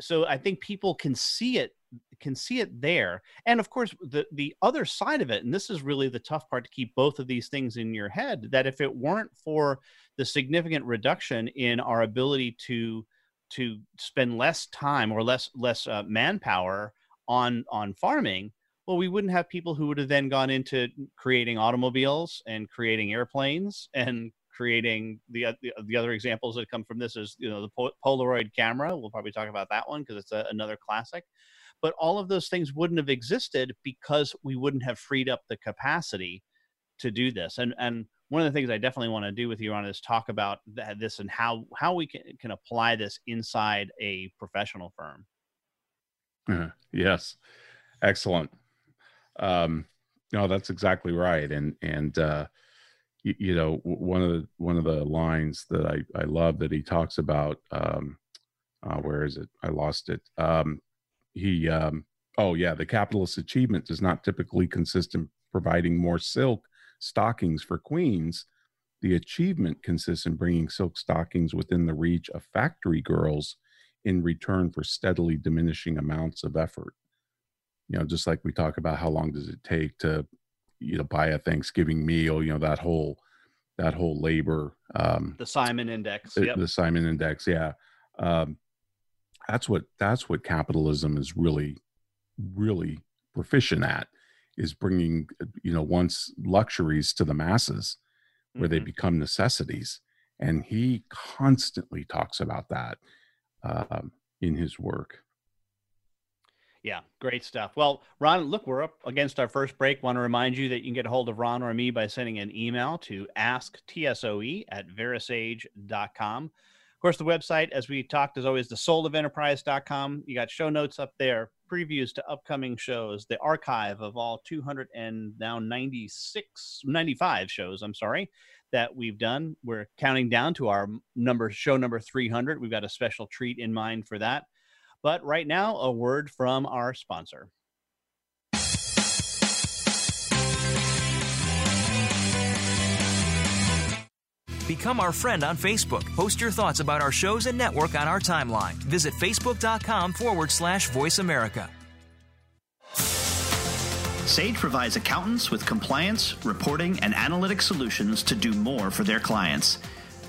So 0.00 0.26
i 0.26 0.38
think 0.38 0.60
people 0.60 0.94
can 0.94 1.14
see 1.14 1.58
it 1.58 1.74
can 2.20 2.34
see 2.34 2.60
it 2.60 2.80
there. 2.80 3.22
And 3.46 3.60
of 3.60 3.70
course 3.70 3.94
the 4.00 4.26
the 4.32 4.54
other 4.62 4.84
side 4.84 5.22
of 5.22 5.30
it 5.30 5.44
and 5.44 5.52
this 5.52 5.70
is 5.70 5.82
really 5.82 6.08
the 6.08 6.18
tough 6.18 6.48
part 6.48 6.64
to 6.64 6.70
keep 6.70 6.94
both 6.94 7.18
of 7.18 7.26
these 7.26 7.48
things 7.48 7.76
in 7.76 7.94
your 7.94 8.08
head 8.08 8.48
that 8.52 8.66
if 8.66 8.80
it 8.80 8.96
weren't 8.96 9.30
for 9.36 9.80
the 10.16 10.24
significant 10.24 10.84
reduction 10.84 11.48
in 11.48 11.80
our 11.80 12.02
ability 12.02 12.56
to 12.66 13.04
to 13.50 13.78
spend 13.98 14.38
less 14.38 14.66
time 14.66 15.12
or 15.12 15.22
less 15.22 15.50
less 15.54 15.86
uh, 15.86 16.02
manpower 16.06 16.92
on 17.28 17.64
on 17.70 17.94
farming 17.94 18.52
well, 18.86 18.96
we 18.98 19.08
wouldn't 19.08 19.32
have 19.32 19.48
people 19.48 19.74
who 19.74 19.86
would 19.86 19.98
have 19.98 20.08
then 20.08 20.28
gone 20.28 20.50
into 20.50 20.88
creating 21.16 21.58
automobiles 21.58 22.42
and 22.46 22.68
creating 22.68 23.12
airplanes 23.12 23.88
and 23.94 24.32
creating 24.54 25.20
the, 25.30 25.46
the, 25.62 25.72
the 25.86 25.96
other 25.96 26.12
examples 26.12 26.56
that 26.56 26.70
come 26.70 26.84
from 26.84 26.98
this 26.98 27.16
is 27.16 27.36
you 27.38 27.50
know 27.50 27.62
the 27.62 27.90
Polaroid 28.04 28.50
camera. 28.54 28.96
We'll 28.96 29.10
probably 29.10 29.32
talk 29.32 29.48
about 29.48 29.68
that 29.70 29.88
one 29.88 30.02
because 30.02 30.16
it's 30.16 30.32
a, 30.32 30.46
another 30.50 30.78
classic. 30.88 31.24
But 31.82 31.94
all 31.98 32.18
of 32.18 32.28
those 32.28 32.48
things 32.48 32.72
wouldn't 32.72 32.98
have 32.98 33.10
existed 33.10 33.74
because 33.82 34.34
we 34.42 34.56
wouldn't 34.56 34.84
have 34.84 34.98
freed 34.98 35.28
up 35.28 35.42
the 35.48 35.56
capacity 35.56 36.42
to 37.00 37.10
do 37.10 37.32
this. 37.32 37.58
And 37.58 37.74
and 37.78 38.06
one 38.28 38.42
of 38.42 38.52
the 38.52 38.56
things 38.56 38.70
I 38.70 38.78
definitely 38.78 39.10
want 39.10 39.24
to 39.24 39.32
do 39.32 39.48
with 39.48 39.60
you 39.60 39.72
on 39.72 39.84
is 39.84 40.00
talk 40.00 40.28
about 40.28 40.58
that, 40.74 40.98
this 40.98 41.18
and 41.18 41.30
how 41.30 41.64
how 41.76 41.94
we 41.94 42.06
can 42.06 42.22
can 42.40 42.52
apply 42.52 42.96
this 42.96 43.18
inside 43.26 43.90
a 44.00 44.30
professional 44.38 44.92
firm. 44.96 45.26
Uh, 46.50 46.68
yes, 46.92 47.36
excellent. 48.02 48.50
Um, 49.38 49.86
no, 50.32 50.46
that's 50.46 50.70
exactly 50.70 51.12
right. 51.12 51.50
And 51.50 51.76
and 51.82 52.18
uh, 52.18 52.46
you, 53.24 53.34
you, 53.38 53.54
know 53.54 53.80
one 53.82 54.22
of 54.22 54.30
the 54.30 54.48
one 54.58 54.76
of 54.76 54.84
the 54.84 55.04
lines 55.04 55.66
that 55.70 55.86
I 55.86 55.98
I 56.18 56.24
love 56.24 56.58
that 56.60 56.72
he 56.72 56.82
talks 56.82 57.18
about. 57.18 57.58
Um, 57.72 58.18
uh, 58.86 58.96
where 58.96 59.24
is 59.24 59.36
it? 59.36 59.48
I 59.62 59.68
lost 59.68 60.08
it. 60.08 60.20
Um, 60.38 60.80
he 61.32 61.68
um, 61.68 62.04
oh 62.38 62.54
yeah, 62.54 62.74
the 62.74 62.86
capitalist 62.86 63.38
achievement 63.38 63.86
does 63.86 64.02
not 64.02 64.22
typically 64.22 64.66
consist 64.66 65.14
in 65.14 65.28
providing 65.50 65.96
more 65.96 66.18
silk 66.18 66.66
stockings 67.00 67.62
for 67.62 67.78
queens. 67.78 68.46
The 69.02 69.16
achievement 69.16 69.82
consists 69.82 70.26
in 70.26 70.36
bringing 70.36 70.68
silk 70.68 70.96
stockings 70.96 71.54
within 71.54 71.86
the 71.86 71.94
reach 71.94 72.30
of 72.30 72.44
factory 72.52 73.02
girls 73.02 73.56
in 74.04 74.22
return 74.22 74.70
for 74.70 74.84
steadily 74.84 75.36
diminishing 75.36 75.98
amounts 75.98 76.44
of 76.44 76.56
effort 76.56 76.94
you 77.88 77.98
know 77.98 78.04
just 78.04 78.26
like 78.26 78.40
we 78.44 78.52
talk 78.52 78.76
about 78.76 78.98
how 78.98 79.08
long 79.08 79.30
does 79.30 79.48
it 79.48 79.62
take 79.64 79.96
to 79.98 80.26
you 80.84 80.98
know 80.98 81.04
buy 81.04 81.28
a 81.28 81.38
thanksgiving 81.38 82.04
meal 82.04 82.42
you 82.42 82.52
know 82.52 82.58
that 82.58 82.78
whole 82.78 83.18
that 83.78 83.94
whole 83.94 84.20
labor 84.20 84.76
um 84.94 85.34
the 85.38 85.46
simon 85.46 85.88
index 85.88 86.36
yep. 86.36 86.56
the 86.56 86.68
simon 86.68 87.06
index 87.06 87.46
yeah 87.46 87.72
um 88.18 88.56
that's 89.48 89.68
what 89.68 89.82
that's 89.98 90.28
what 90.28 90.44
capitalism 90.44 91.16
is 91.16 91.36
really 91.36 91.76
really 92.54 92.98
proficient 93.34 93.84
at 93.84 94.08
is 94.56 94.72
bringing 94.74 95.28
you 95.62 95.72
know 95.72 95.82
once 95.82 96.32
luxuries 96.44 97.12
to 97.12 97.24
the 97.24 97.34
masses 97.34 97.96
where 98.52 98.68
mm-hmm. 98.68 98.74
they 98.74 98.78
become 98.78 99.18
necessities 99.18 100.00
and 100.40 100.64
he 100.64 101.04
constantly 101.10 102.04
talks 102.04 102.40
about 102.40 102.68
that 102.68 102.98
um, 103.62 104.12
in 104.40 104.56
his 104.56 104.78
work 104.78 105.23
yeah, 106.84 107.00
great 107.18 107.42
stuff. 107.42 107.72
Well, 107.76 108.02
Ron, 108.20 108.42
look, 108.42 108.66
we're 108.66 108.82
up 108.82 108.98
against 109.06 109.40
our 109.40 109.48
first 109.48 109.78
break. 109.78 110.02
Want 110.02 110.16
to 110.16 110.20
remind 110.20 110.56
you 110.56 110.68
that 110.68 110.80
you 110.80 110.84
can 110.84 110.92
get 110.92 111.06
a 111.06 111.08
hold 111.08 111.30
of 111.30 111.38
Ron 111.38 111.62
or 111.62 111.72
me 111.72 111.90
by 111.90 112.06
sending 112.06 112.38
an 112.38 112.54
email 112.54 112.98
to 112.98 113.26
asktsoe 113.38 114.64
at 114.68 114.86
verasage.com. 114.88 116.44
Of 116.44 117.00
course, 117.00 117.16
the 117.16 117.24
website, 117.24 117.70
as 117.70 117.88
we 117.88 118.02
talked, 118.02 118.36
is 118.36 118.44
always 118.44 118.68
the 118.68 118.76
soulofenterprise.com. 118.76 120.24
You 120.26 120.34
got 120.34 120.50
show 120.50 120.68
notes 120.68 120.98
up 120.98 121.14
there, 121.18 121.50
previews 121.72 122.14
to 122.14 122.28
upcoming 122.28 122.76
shows, 122.76 123.24
the 123.24 123.38
archive 123.40 124.02
of 124.02 124.18
all 124.18 124.42
200 124.44 124.88
and 124.94 125.32
now 125.38 125.58
96, 125.58 126.82
95 126.84 127.50
shows, 127.50 127.80
I'm 127.80 127.94
sorry, 127.94 128.30
that 128.72 128.94
we've 128.94 129.18
done. 129.18 129.56
We're 129.64 129.88
counting 129.96 130.28
down 130.28 130.52
to 130.54 130.68
our 130.68 130.88
number, 131.16 131.50
show 131.50 131.78
number 131.78 131.98
300. 131.98 132.60
We've 132.60 132.70
got 132.70 132.84
a 132.84 132.90
special 132.90 133.26
treat 133.26 133.58
in 133.58 133.72
mind 133.72 134.06
for 134.06 134.18
that. 134.18 134.44
But 135.04 135.22
right 135.22 135.46
now, 135.46 135.76
a 135.76 135.92
word 135.92 136.30
from 136.30 136.64
our 136.64 136.94
sponsor. 136.94 137.50
Become 144.66 145.00
our 145.00 145.12
friend 145.12 145.44
on 145.44 145.58
Facebook. 145.58 146.06
Post 146.16 146.40
your 146.40 146.50
thoughts 146.50 146.80
about 146.80 147.02
our 147.02 147.12
shows 147.12 147.44
and 147.44 147.58
network 147.58 147.94
on 147.94 148.08
our 148.08 148.18
timeline. 148.18 148.72
Visit 148.84 149.12
facebook.com 149.12 150.14
forward 150.14 150.50
slash 150.50 150.88
voice 150.88 151.18
America. 151.18 151.68
Sage 154.24 154.54
provides 154.54 154.96
accountants 154.96 155.50
with 155.50 155.66
compliance, 155.66 156.34
reporting, 156.46 156.98
and 157.00 157.14
analytic 157.14 157.60
solutions 157.60 158.22
to 158.22 158.34
do 158.34 158.54
more 158.54 158.90
for 158.90 159.04
their 159.04 159.20
clients. 159.20 159.80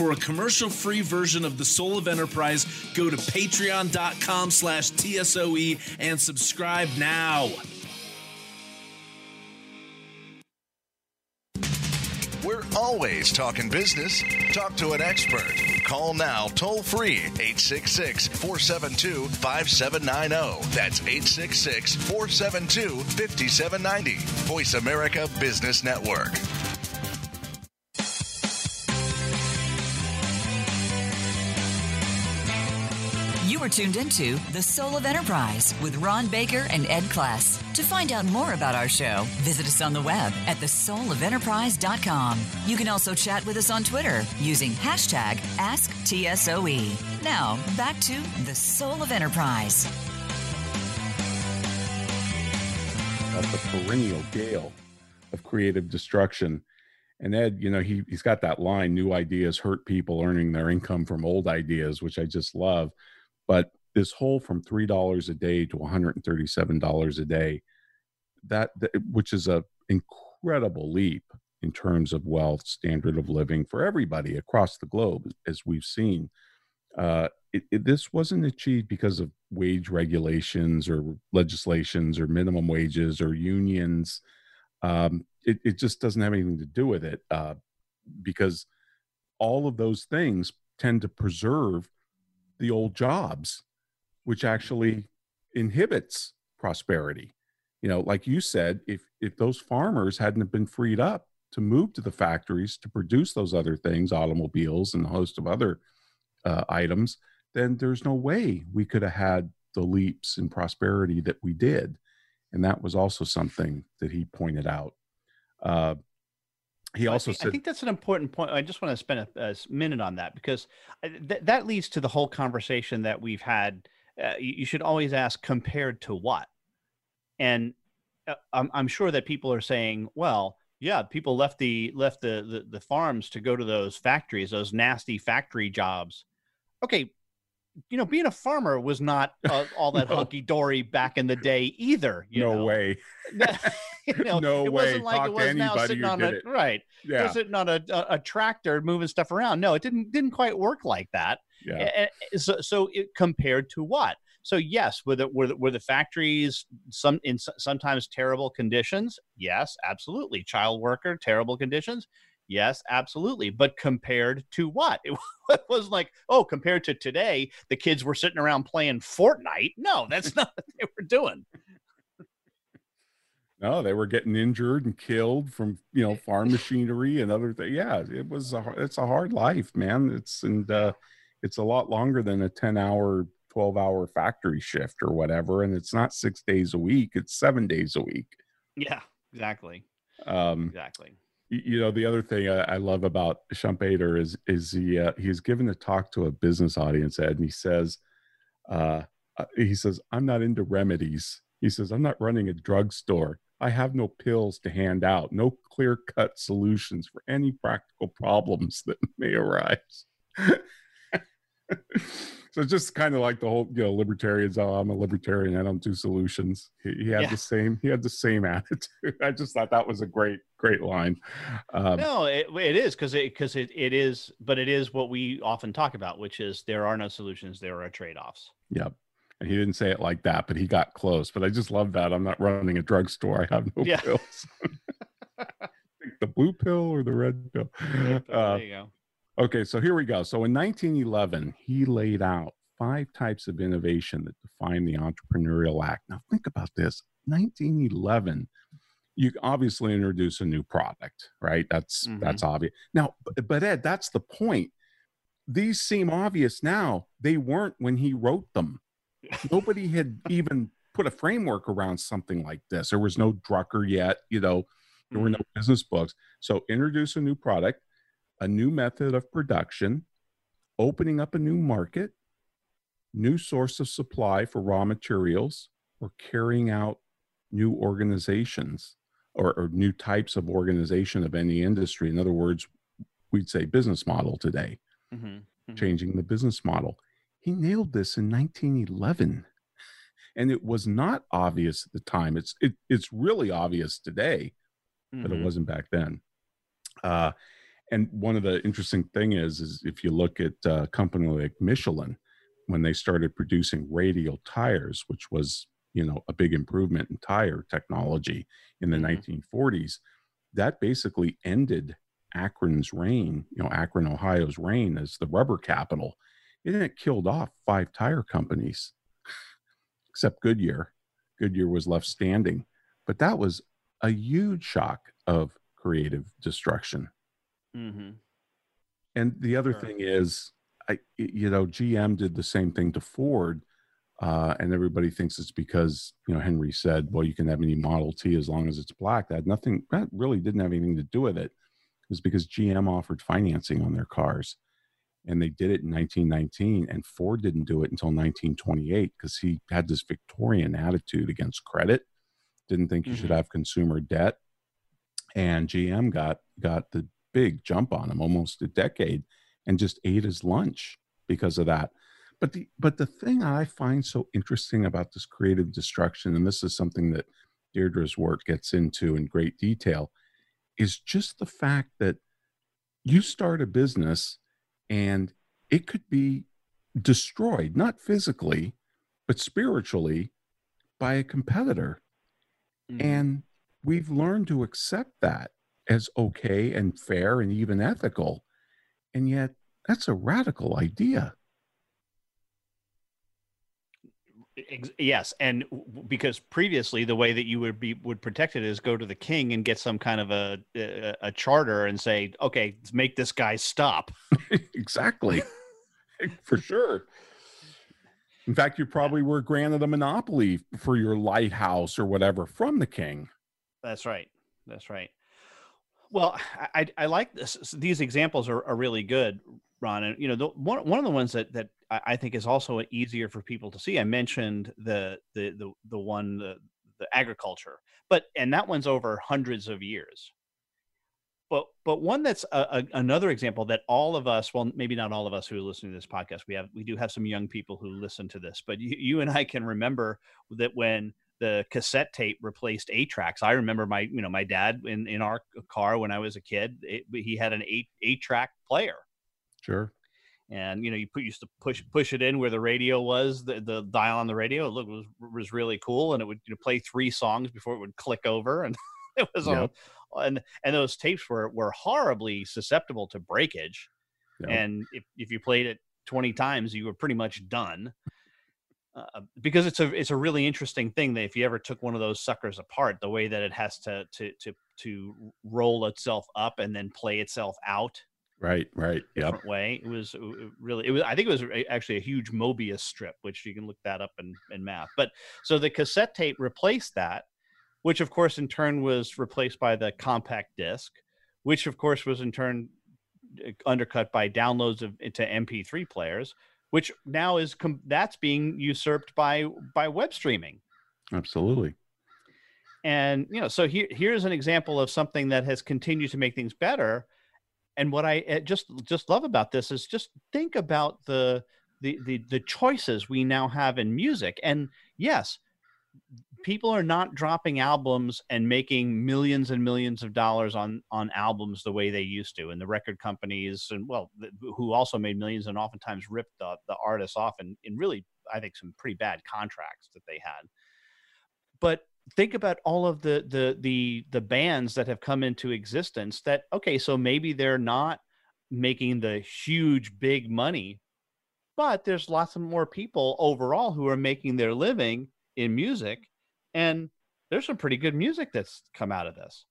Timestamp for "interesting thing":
298.64-299.32, 470.46-471.14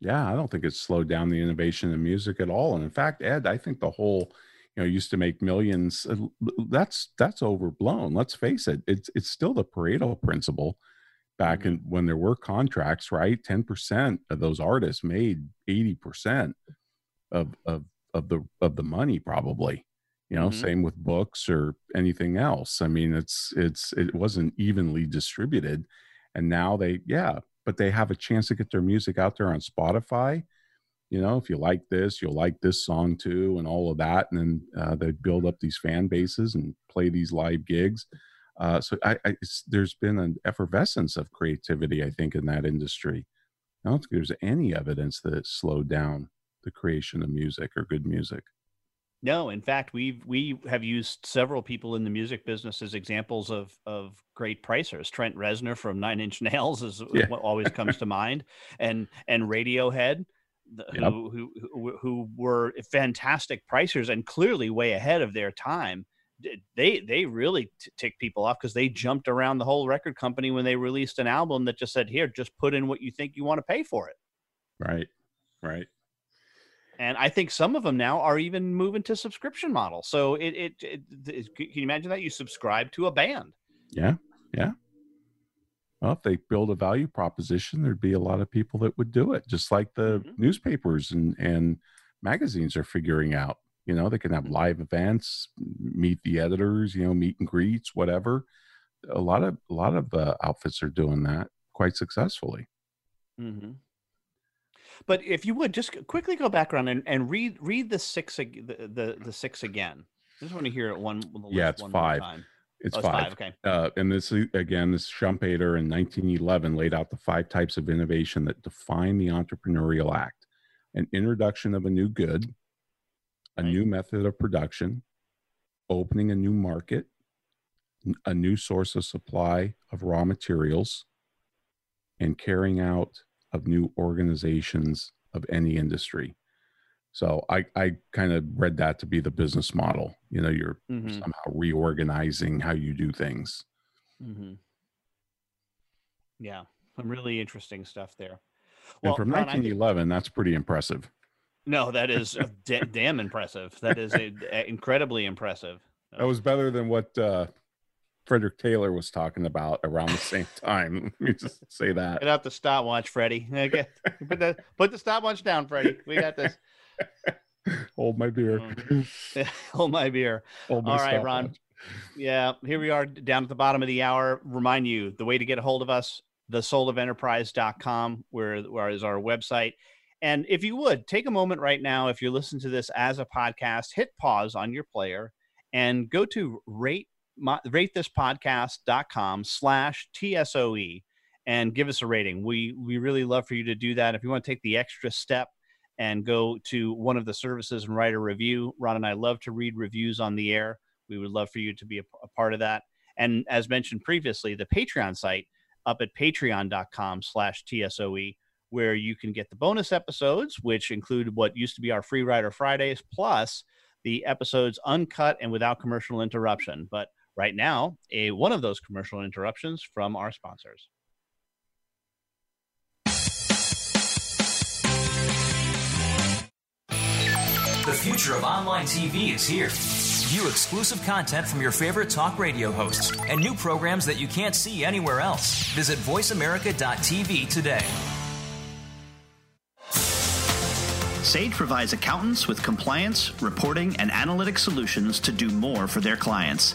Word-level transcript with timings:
yeah 0.00 0.30
i 0.30 0.34
don't 0.34 0.50
think 0.50 0.64
it's 0.64 0.80
slowed 0.80 1.08
down 1.08 1.28
the 1.28 1.40
innovation 1.40 1.92
in 1.92 2.02
music 2.02 2.40
at 2.40 2.50
all 2.50 2.74
and 2.74 2.84
in 2.84 2.90
fact 2.90 3.22
ed 3.22 3.46
i 3.46 3.56
think 3.56 3.80
the 3.80 3.90
whole 3.90 4.32
you 4.76 4.82
know 4.82 4.88
used 4.88 5.10
to 5.10 5.16
make 5.16 5.40
millions 5.40 6.06
uh, 6.10 6.16
that's 6.68 7.08
that's 7.18 7.42
overblown 7.42 8.12
let's 8.12 8.34
face 8.34 8.68
it 8.68 8.82
it's 8.86 9.08
it's 9.14 9.30
still 9.30 9.54
the 9.54 9.64
pareto 9.64 10.20
principle 10.20 10.78
back 11.38 11.60
mm-hmm. 11.60 11.68
in 11.68 11.80
when 11.88 12.06
there 12.06 12.16
were 12.16 12.36
contracts, 12.36 13.12
right? 13.12 13.42
10% 13.42 14.18
of 14.30 14.40
those 14.40 14.60
artists 14.60 15.04
made 15.04 15.48
80% 15.68 16.52
of, 17.32 17.54
of, 17.66 17.84
of 18.14 18.28
the, 18.28 18.44
of 18.60 18.76
the 18.76 18.82
money 18.82 19.18
probably. 19.18 19.84
You 20.28 20.36
know, 20.36 20.48
mm-hmm. 20.48 20.60
same 20.60 20.82
with 20.82 20.96
books 20.96 21.48
or 21.48 21.76
anything 21.94 22.36
else. 22.36 22.82
I 22.82 22.88
mean, 22.88 23.14
it's 23.14 23.54
it's 23.56 23.92
it 23.92 24.12
wasn't 24.12 24.54
evenly 24.56 25.06
distributed, 25.06 25.86
and 26.36 26.48
now 26.48 26.76
they 26.76 27.00
yeah, 27.06 27.40
but 27.64 27.76
they 27.76 27.90
have 27.90 28.12
a 28.12 28.16
chance 28.16 28.46
to 28.48 28.54
get 28.54 28.70
their 28.70 28.82
music 28.82 29.18
out 29.18 29.36
there 29.36 29.48
on 29.48 29.60
Spotify. 29.60 30.44
You 31.10 31.20
know, 31.20 31.36
if 31.38 31.48
you 31.48 31.56
like 31.56 31.82
this, 31.90 32.20
you'll 32.20 32.34
like 32.34 32.60
this 32.60 32.84
song 32.84 33.16
too, 33.16 33.58
and 33.58 33.66
all 33.66 33.90
of 33.90 33.98
that. 33.98 34.28
And 34.30 34.38
then 34.40 34.60
uh, 34.76 34.94
they 34.96 35.12
build 35.12 35.46
up 35.46 35.58
these 35.60 35.78
fan 35.78 36.08
bases 36.08 36.54
and 36.54 36.74
play 36.90 37.08
these 37.08 37.32
live 37.32 37.64
gigs. 37.64 38.06
Uh, 38.58 38.80
so 38.80 38.96
I, 39.04 39.16
I 39.24 39.36
there's 39.66 39.94
been 39.94 40.18
an 40.18 40.36
effervescence 40.44 41.16
of 41.16 41.32
creativity, 41.32 42.04
I 42.04 42.10
think, 42.10 42.34
in 42.34 42.46
that 42.46 42.66
industry. 42.66 43.26
I 43.84 43.90
don't 43.90 43.98
think 43.98 44.10
there's 44.10 44.32
any 44.42 44.74
evidence 44.74 45.20
that 45.22 45.34
it 45.34 45.46
slowed 45.46 45.88
down 45.88 46.28
the 46.64 46.70
creation 46.70 47.22
of 47.22 47.30
music 47.30 47.70
or 47.76 47.84
good 47.84 48.06
music. 48.06 48.42
No, 49.26 49.50
in 49.50 49.60
fact, 49.60 49.92
we've 49.92 50.24
we 50.24 50.56
have 50.68 50.84
used 50.84 51.26
several 51.26 51.60
people 51.60 51.96
in 51.96 52.04
the 52.04 52.10
music 52.10 52.46
business 52.46 52.80
as 52.80 52.94
examples 52.94 53.50
of 53.50 53.76
of 53.84 54.22
great 54.36 54.62
pricers. 54.62 55.10
Trent 55.10 55.34
Reznor 55.34 55.76
from 55.76 55.98
Nine 55.98 56.20
Inch 56.20 56.40
Nails 56.40 56.84
is 56.84 57.02
yeah. 57.12 57.26
what 57.26 57.40
always 57.40 57.68
comes 57.70 57.96
to 57.96 58.06
mind, 58.06 58.44
and 58.78 59.08
and 59.26 59.42
Radiohead, 59.42 60.24
yep. 60.94 61.12
who, 61.12 61.50
who 61.72 61.98
who 62.00 62.28
were 62.36 62.72
fantastic 62.92 63.64
pricers 63.66 64.10
and 64.10 64.24
clearly 64.24 64.70
way 64.70 64.92
ahead 64.92 65.22
of 65.22 65.34
their 65.34 65.50
time 65.50 66.06
they 66.76 67.00
they 67.00 67.24
really 67.24 67.72
t- 67.80 67.90
tick 67.98 68.16
people 68.20 68.44
off 68.44 68.58
because 68.60 68.74
they 68.74 68.88
jumped 68.88 69.26
around 69.26 69.58
the 69.58 69.64
whole 69.64 69.88
record 69.88 70.14
company 70.14 70.52
when 70.52 70.64
they 70.64 70.76
released 70.76 71.18
an 71.18 71.26
album 71.26 71.64
that 71.64 71.78
just 71.78 71.92
said, 71.92 72.08
"Here, 72.08 72.28
just 72.28 72.56
put 72.58 72.74
in 72.74 72.86
what 72.86 73.00
you 73.00 73.10
think 73.10 73.32
you 73.34 73.42
want 73.42 73.58
to 73.58 73.62
pay 73.62 73.82
for 73.82 74.08
it." 74.08 74.16
Right, 74.78 75.08
right. 75.64 75.86
And 76.98 77.16
I 77.16 77.28
think 77.28 77.50
some 77.50 77.76
of 77.76 77.82
them 77.82 77.96
now 77.96 78.20
are 78.20 78.38
even 78.38 78.74
moving 78.74 79.02
to 79.04 79.16
subscription 79.16 79.72
model. 79.72 80.02
So 80.02 80.34
it, 80.36 80.50
it, 80.50 80.72
it, 80.80 81.00
it 81.26 81.56
can 81.56 81.68
you 81.74 81.82
imagine 81.82 82.10
that 82.10 82.22
you 82.22 82.30
subscribe 82.30 82.92
to 82.92 83.06
a 83.06 83.12
band? 83.12 83.52
Yeah, 83.90 84.14
yeah. 84.54 84.72
Well, 86.00 86.12
if 86.12 86.22
they 86.22 86.36
build 86.36 86.70
a 86.70 86.74
value 86.74 87.06
proposition, 87.06 87.82
there'd 87.82 88.00
be 88.00 88.12
a 88.12 88.18
lot 88.18 88.40
of 88.40 88.50
people 88.50 88.80
that 88.80 88.96
would 88.98 89.12
do 89.12 89.32
it, 89.32 89.46
just 89.46 89.70
like 89.70 89.94
the 89.94 90.20
mm-hmm. 90.20 90.30
newspapers 90.38 91.12
and 91.12 91.36
and 91.38 91.78
magazines 92.22 92.76
are 92.76 92.84
figuring 92.84 93.34
out 93.34 93.58
you 93.86 93.94
know, 93.94 94.08
they 94.08 94.18
can 94.18 94.32
have 94.32 94.48
live 94.48 94.80
events, 94.80 95.48
meet 95.78 96.18
the 96.24 96.40
editors, 96.40 96.94
you 96.94 97.04
know, 97.04 97.14
meet 97.14 97.36
and 97.38 97.48
greets, 97.48 97.94
whatever. 97.94 98.44
A 99.08 99.20
lot 99.20 99.44
of 99.44 99.56
a 99.70 99.74
lot 99.74 99.94
of 99.94 100.12
uh, 100.12 100.34
outfits 100.42 100.82
are 100.82 100.88
doing 100.88 101.22
that 101.22 101.48
quite 101.72 101.96
successfully. 101.96 102.68
Mm-hmm. 103.40 103.72
But 105.06 105.22
if 105.24 105.44
you 105.44 105.54
would 105.54 105.74
just 105.74 106.06
quickly 106.06 106.36
go 106.36 106.48
back 106.48 106.72
around 106.72 106.88
and, 106.88 107.02
and 107.06 107.28
read 107.28 107.58
read 107.60 107.90
the 107.90 107.98
six 107.98 108.36
the, 108.36 108.54
the, 108.92 109.16
the 109.22 109.32
six 109.32 109.62
again. 109.62 110.04
I 110.40 110.44
just 110.44 110.54
want 110.54 110.66
to 110.66 110.72
hear 110.72 110.90
it 110.90 110.98
one. 110.98 111.22
yeah, 111.50 111.70
it's 111.70 111.82
five. 111.82 112.20
It's, 112.80 112.94
oh, 112.94 112.98
it's, 112.98 113.08
five. 113.08 113.22
five. 113.22 113.32
Okay. 113.32 113.52
Uh, 113.64 113.90
and 113.96 114.12
this 114.12 114.32
again, 114.32 114.92
this 114.92 115.10
Schumpeter 115.10 115.78
in 115.78 115.88
1911 115.88 116.76
laid 116.76 116.94
out 116.94 117.10
the 117.10 117.16
five 117.16 117.48
types 117.48 117.76
of 117.76 117.88
innovation 117.88 118.44
that 118.44 118.62
define 118.62 119.18
the 119.18 119.28
entrepreneurial 119.28 120.14
act: 120.14 120.46
an 120.94 121.06
introduction 121.12 121.74
of 121.74 121.86
a 121.86 121.90
new 121.90 122.08
good, 122.08 122.54
a 123.56 123.62
right. 123.62 123.72
new 123.72 123.86
method 123.86 124.26
of 124.26 124.38
production, 124.38 125.02
opening 125.88 126.30
a 126.30 126.34
new 126.34 126.52
market, 126.52 127.06
a 128.26 128.34
new 128.34 128.56
source 128.56 128.94
of 128.94 129.04
supply 129.04 129.74
of 129.90 130.02
raw 130.02 130.24
materials, 130.24 131.06
and 132.20 132.36
carrying 132.36 132.78
out 132.78 133.22
of 133.52 133.66
new 133.66 133.92
organizations 133.98 135.12
of 135.34 135.44
any 135.50 135.76
industry. 135.76 136.36
So 137.12 137.44
I, 137.48 137.64
I 137.74 137.92
kind 138.12 138.32
of 138.32 138.44
read 138.56 138.76
that 138.76 138.98
to 138.98 139.06
be 139.06 139.20
the 139.20 139.30
business 139.30 139.74
model. 139.74 140.14
You 140.30 140.42
know, 140.42 140.50
you're 140.50 140.78
mm-hmm. 140.90 141.12
somehow 141.12 141.42
reorganizing 141.46 142.60
how 142.60 142.72
you 142.72 142.92
do 142.92 143.10
things. 143.10 143.64
Mm-hmm. 144.22 144.54
Yeah, 146.38 146.64
some 146.94 147.08
really 147.08 147.40
interesting 147.40 147.84
stuff 147.84 148.14
there. 148.18 148.40
Well, 149.02 149.12
and 149.12 149.16
from 149.16 149.30
Ron, 149.30 149.46
1911, 149.46 150.08
that's 150.08 150.28
pretty 150.28 150.54
impressive. 150.54 151.10
No, 151.64 151.90
that 151.90 152.10
is 152.10 152.36
d- 152.64 152.82
damn 152.90 153.18
impressive. 153.18 153.78
That 153.80 153.98
is 153.98 154.14
a, 154.14 154.32
a 154.52 154.68
incredibly 154.68 155.24
impressive. 155.24 155.80
That 156.16 156.26
was 156.26 156.40
better 156.40 156.70
than 156.70 156.88
what 156.88 157.16
uh, 157.18 157.46
Frederick 158.26 158.58
Taylor 158.58 158.92
was 158.92 159.10
talking 159.10 159.46
about 159.46 159.80
around 159.84 160.10
the 160.10 160.18
same 160.18 160.46
time. 160.64 161.12
Let 161.20 161.28
me 161.28 161.34
just 161.34 161.72
say 161.72 161.92
that. 161.92 162.20
Get 162.20 162.28
out 162.28 162.42
the 162.42 162.50
stopwatch, 162.50 163.08
Freddie. 163.08 163.48
Okay. 163.52 163.86
put 164.28 164.38
the 164.38 164.56
put 164.76 164.90
the 164.90 164.98
stopwatch 164.98 165.42
down, 165.42 165.66
Freddie. 165.66 165.96
We 166.06 166.16
got 166.16 166.36
this. 166.36 166.56
Hold 167.96 168.18
my 168.18 168.30
beer. 168.30 168.60
Mm. 168.60 169.46
Hold 169.72 169.90
my 169.90 170.10
beer. 170.10 170.44
Hold 170.68 170.84
my 170.84 170.92
All 170.92 170.98
right, 170.98 171.22
Ron. 171.22 171.54
Yeah, 172.16 172.52
here 172.64 172.80
we 172.80 172.90
are 172.90 173.06
down 173.06 173.42
at 173.42 173.48
the 173.48 173.54
bottom 173.54 173.82
of 173.82 173.88
the 173.88 174.02
hour. 174.02 174.40
Remind 174.44 174.86
you 174.86 175.10
the 175.10 175.24
way 175.24 175.38
to 175.38 175.44
get 175.44 175.58
a 175.58 175.62
hold 175.62 175.82
of 175.82 175.90
us, 175.90 176.22
the 176.48 176.58
soulofenterprise.com, 176.58 178.24
where, 178.30 178.62
where 178.62 178.88
is 178.90 179.04
our 179.04 179.16
website. 179.16 179.74
And 180.22 180.46
if 180.48 180.64
you 180.64 180.76
would 180.76 181.06
take 181.06 181.26
a 181.26 181.30
moment 181.30 181.60
right 181.60 181.80
now, 181.80 182.08
if 182.08 182.22
you're 182.22 182.30
listening 182.30 182.62
to 182.62 182.70
this 182.70 182.90
as 182.96 183.18
a 183.18 183.26
podcast, 183.26 183.88
hit 183.94 184.16
pause 184.18 184.54
on 184.54 184.72
your 184.72 184.84
player 184.84 185.32
and 185.72 186.08
go 186.08 186.24
to 186.24 186.62
rate 186.66 187.08
ratethispodcast.com 187.42 189.44
slash 189.44 190.08
TSOE 190.14 191.02
and 191.46 191.74
give 191.74 191.88
us 191.88 192.02
a 192.02 192.06
rating. 192.06 192.42
We 192.42 192.74
we 192.76 192.98
really 192.98 193.24
love 193.24 193.46
for 193.46 193.54
you 193.54 193.64
to 193.64 193.74
do 193.74 193.94
that. 193.94 194.14
If 194.14 194.22
you 194.22 194.30
want 194.30 194.44
to 194.44 194.50
take 194.50 194.62
the 194.62 194.76
extra 194.76 195.10
step 195.10 195.48
and 195.98 196.26
go 196.26 196.58
to 196.64 196.92
one 196.92 197.16
of 197.16 197.24
the 197.24 197.34
services 197.34 197.84
and 197.84 197.96
write 197.96 198.14
a 198.14 198.18
review, 198.18 198.74
Ron 198.78 198.96
and 198.96 199.06
I 199.06 199.14
love 199.14 199.40
to 199.40 199.52
read 199.52 199.76
reviews 199.76 200.20
on 200.20 200.34
the 200.34 200.52
air. 200.52 200.78
We 201.08 201.18
would 201.18 201.30
love 201.30 201.50
for 201.50 201.60
you 201.60 201.72
to 201.74 201.86
be 201.86 201.98
a, 201.98 202.02
a 202.22 202.28
part 202.28 202.52
of 202.52 202.60
that. 202.60 202.82
And 203.16 203.44
as 203.48 203.68
mentioned 203.68 204.02
previously, 204.02 204.54
the 204.54 204.66
Patreon 204.66 205.16
site 205.16 205.46
up 205.86 205.98
at 206.00 206.14
patreon.com 206.14 207.22
slash 207.22 207.64
TSOE 207.64 208.36
where 208.70 208.94
you 208.94 209.14
can 209.14 209.32
get 209.32 209.48
the 209.48 209.56
bonus 209.56 209.92
episodes, 209.92 210.58
which 210.60 210.90
include 210.90 211.34
what 211.34 211.56
used 211.56 211.76
to 211.76 211.80
be 211.80 211.92
our 211.92 212.02
Free 212.02 212.24
Rider 212.24 212.50
Fridays, 212.50 213.02
plus 213.12 213.62
the 214.04 214.24
episodes 214.26 214.78
uncut 214.84 215.38
and 215.40 215.50
without 215.50 215.80
commercial 215.80 216.20
interruption. 216.20 216.88
But 216.90 217.08
right 217.36 217.54
now, 217.54 217.96
a 218.10 218.30
one 218.30 218.52
of 218.52 218.62
those 218.62 218.80
commercial 218.80 219.22
interruptions 219.22 219.82
from 219.94 220.16
our 220.16 220.32
sponsors. 220.32 220.88
The 227.86 227.92
future 227.92 228.34
of 228.34 228.42
online 228.42 228.84
TV 228.86 229.32
is 229.32 229.46
here. 229.46 229.68
View 229.70 230.48
exclusive 230.48 231.00
content 231.04 231.46
from 231.46 231.60
your 231.60 231.70
favorite 231.70 232.10
talk 232.10 232.36
radio 232.36 232.72
hosts 232.72 233.16
and 233.28 233.40
new 233.40 233.54
programs 233.54 234.04
that 234.06 234.18
you 234.18 234.26
can't 234.26 234.56
see 234.56 234.84
anywhere 234.84 235.20
else. 235.20 235.72
Visit 235.74 235.96
VoiceAmerica.tv 235.98 237.48
today. 237.48 237.84
Sage 241.22 241.52
provides 241.52 241.92
accountants 241.92 242.48
with 242.48 242.60
compliance, 242.60 243.32
reporting, 243.40 243.94
and 244.00 244.10
analytic 244.10 244.58
solutions 244.58 245.20
to 245.20 245.30
do 245.30 245.48
more 245.48 245.86
for 245.86 246.00
their 246.00 246.16
clients. 246.16 246.74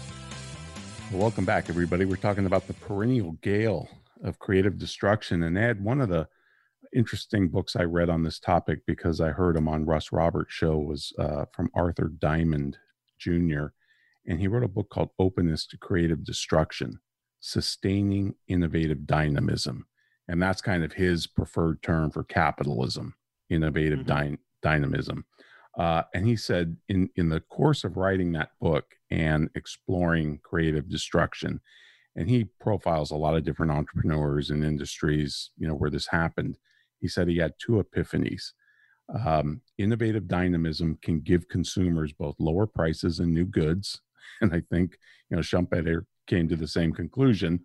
Welcome 1.13 1.43
back, 1.43 1.69
everybody. 1.69 2.05
We're 2.05 2.15
talking 2.15 2.45
about 2.45 2.67
the 2.67 2.73
perennial 2.73 3.33
gale 3.41 3.89
of 4.23 4.39
creative 4.39 4.77
destruction. 4.77 5.43
And 5.43 5.57
Ed, 5.57 5.83
one 5.83 5.99
of 5.99 6.07
the 6.07 6.29
interesting 6.95 7.49
books 7.49 7.75
I 7.75 7.83
read 7.83 8.09
on 8.09 8.23
this 8.23 8.39
topic 8.39 8.79
because 8.87 9.19
I 9.19 9.31
heard 9.31 9.57
him 9.57 9.67
on 9.67 9.85
Russ 9.85 10.13
Roberts' 10.13 10.53
show 10.53 10.77
was 10.77 11.11
uh, 11.19 11.45
from 11.53 11.69
Arthur 11.75 12.13
Diamond 12.17 12.77
Jr. 13.19 13.67
And 14.25 14.39
he 14.39 14.47
wrote 14.47 14.63
a 14.63 14.69
book 14.69 14.89
called 14.89 15.09
Openness 15.19 15.67
to 15.67 15.77
Creative 15.77 16.23
Destruction 16.23 17.01
Sustaining 17.41 18.33
Innovative 18.47 19.05
Dynamism. 19.05 19.87
And 20.29 20.41
that's 20.41 20.61
kind 20.61 20.81
of 20.81 20.93
his 20.93 21.27
preferred 21.27 21.83
term 21.83 22.11
for 22.11 22.23
capitalism, 22.23 23.15
innovative 23.49 23.99
mm-hmm. 23.99 24.29
dy- 24.31 24.37
dynamism. 24.61 25.25
Uh, 25.77 26.03
and 26.13 26.27
he 26.27 26.35
said 26.35 26.75
in, 26.89 27.09
in 27.15 27.29
the 27.29 27.39
course 27.39 27.83
of 27.83 27.97
writing 27.97 28.31
that 28.33 28.51
book 28.59 28.85
and 29.09 29.49
exploring 29.55 30.39
creative 30.43 30.89
destruction, 30.89 31.61
and 32.15 32.29
he 32.29 32.45
profiles 32.59 33.11
a 33.11 33.15
lot 33.15 33.35
of 33.35 33.43
different 33.43 33.71
entrepreneurs 33.71 34.49
and 34.49 34.65
industries, 34.65 35.51
you 35.57 35.67
know, 35.67 35.73
where 35.73 35.89
this 35.89 36.07
happened. 36.07 36.57
He 36.99 37.07
said 37.07 37.27
he 37.27 37.37
had 37.37 37.53
two 37.57 37.83
epiphanies. 37.83 38.51
Um, 39.25 39.61
innovative 39.77 40.27
dynamism 40.27 40.97
can 41.01 41.21
give 41.21 41.47
consumers 41.47 42.11
both 42.13 42.35
lower 42.39 42.67
prices 42.67 43.19
and 43.19 43.33
new 43.33 43.45
goods. 43.45 44.01
And 44.39 44.53
I 44.53 44.61
think, 44.71 44.97
you 45.29 45.35
know, 45.35 45.41
Schumpeter 45.41 46.05
came 46.25 46.47
to 46.47 46.55
the 46.55 46.67
same 46.67 46.93
conclusion, 46.93 47.59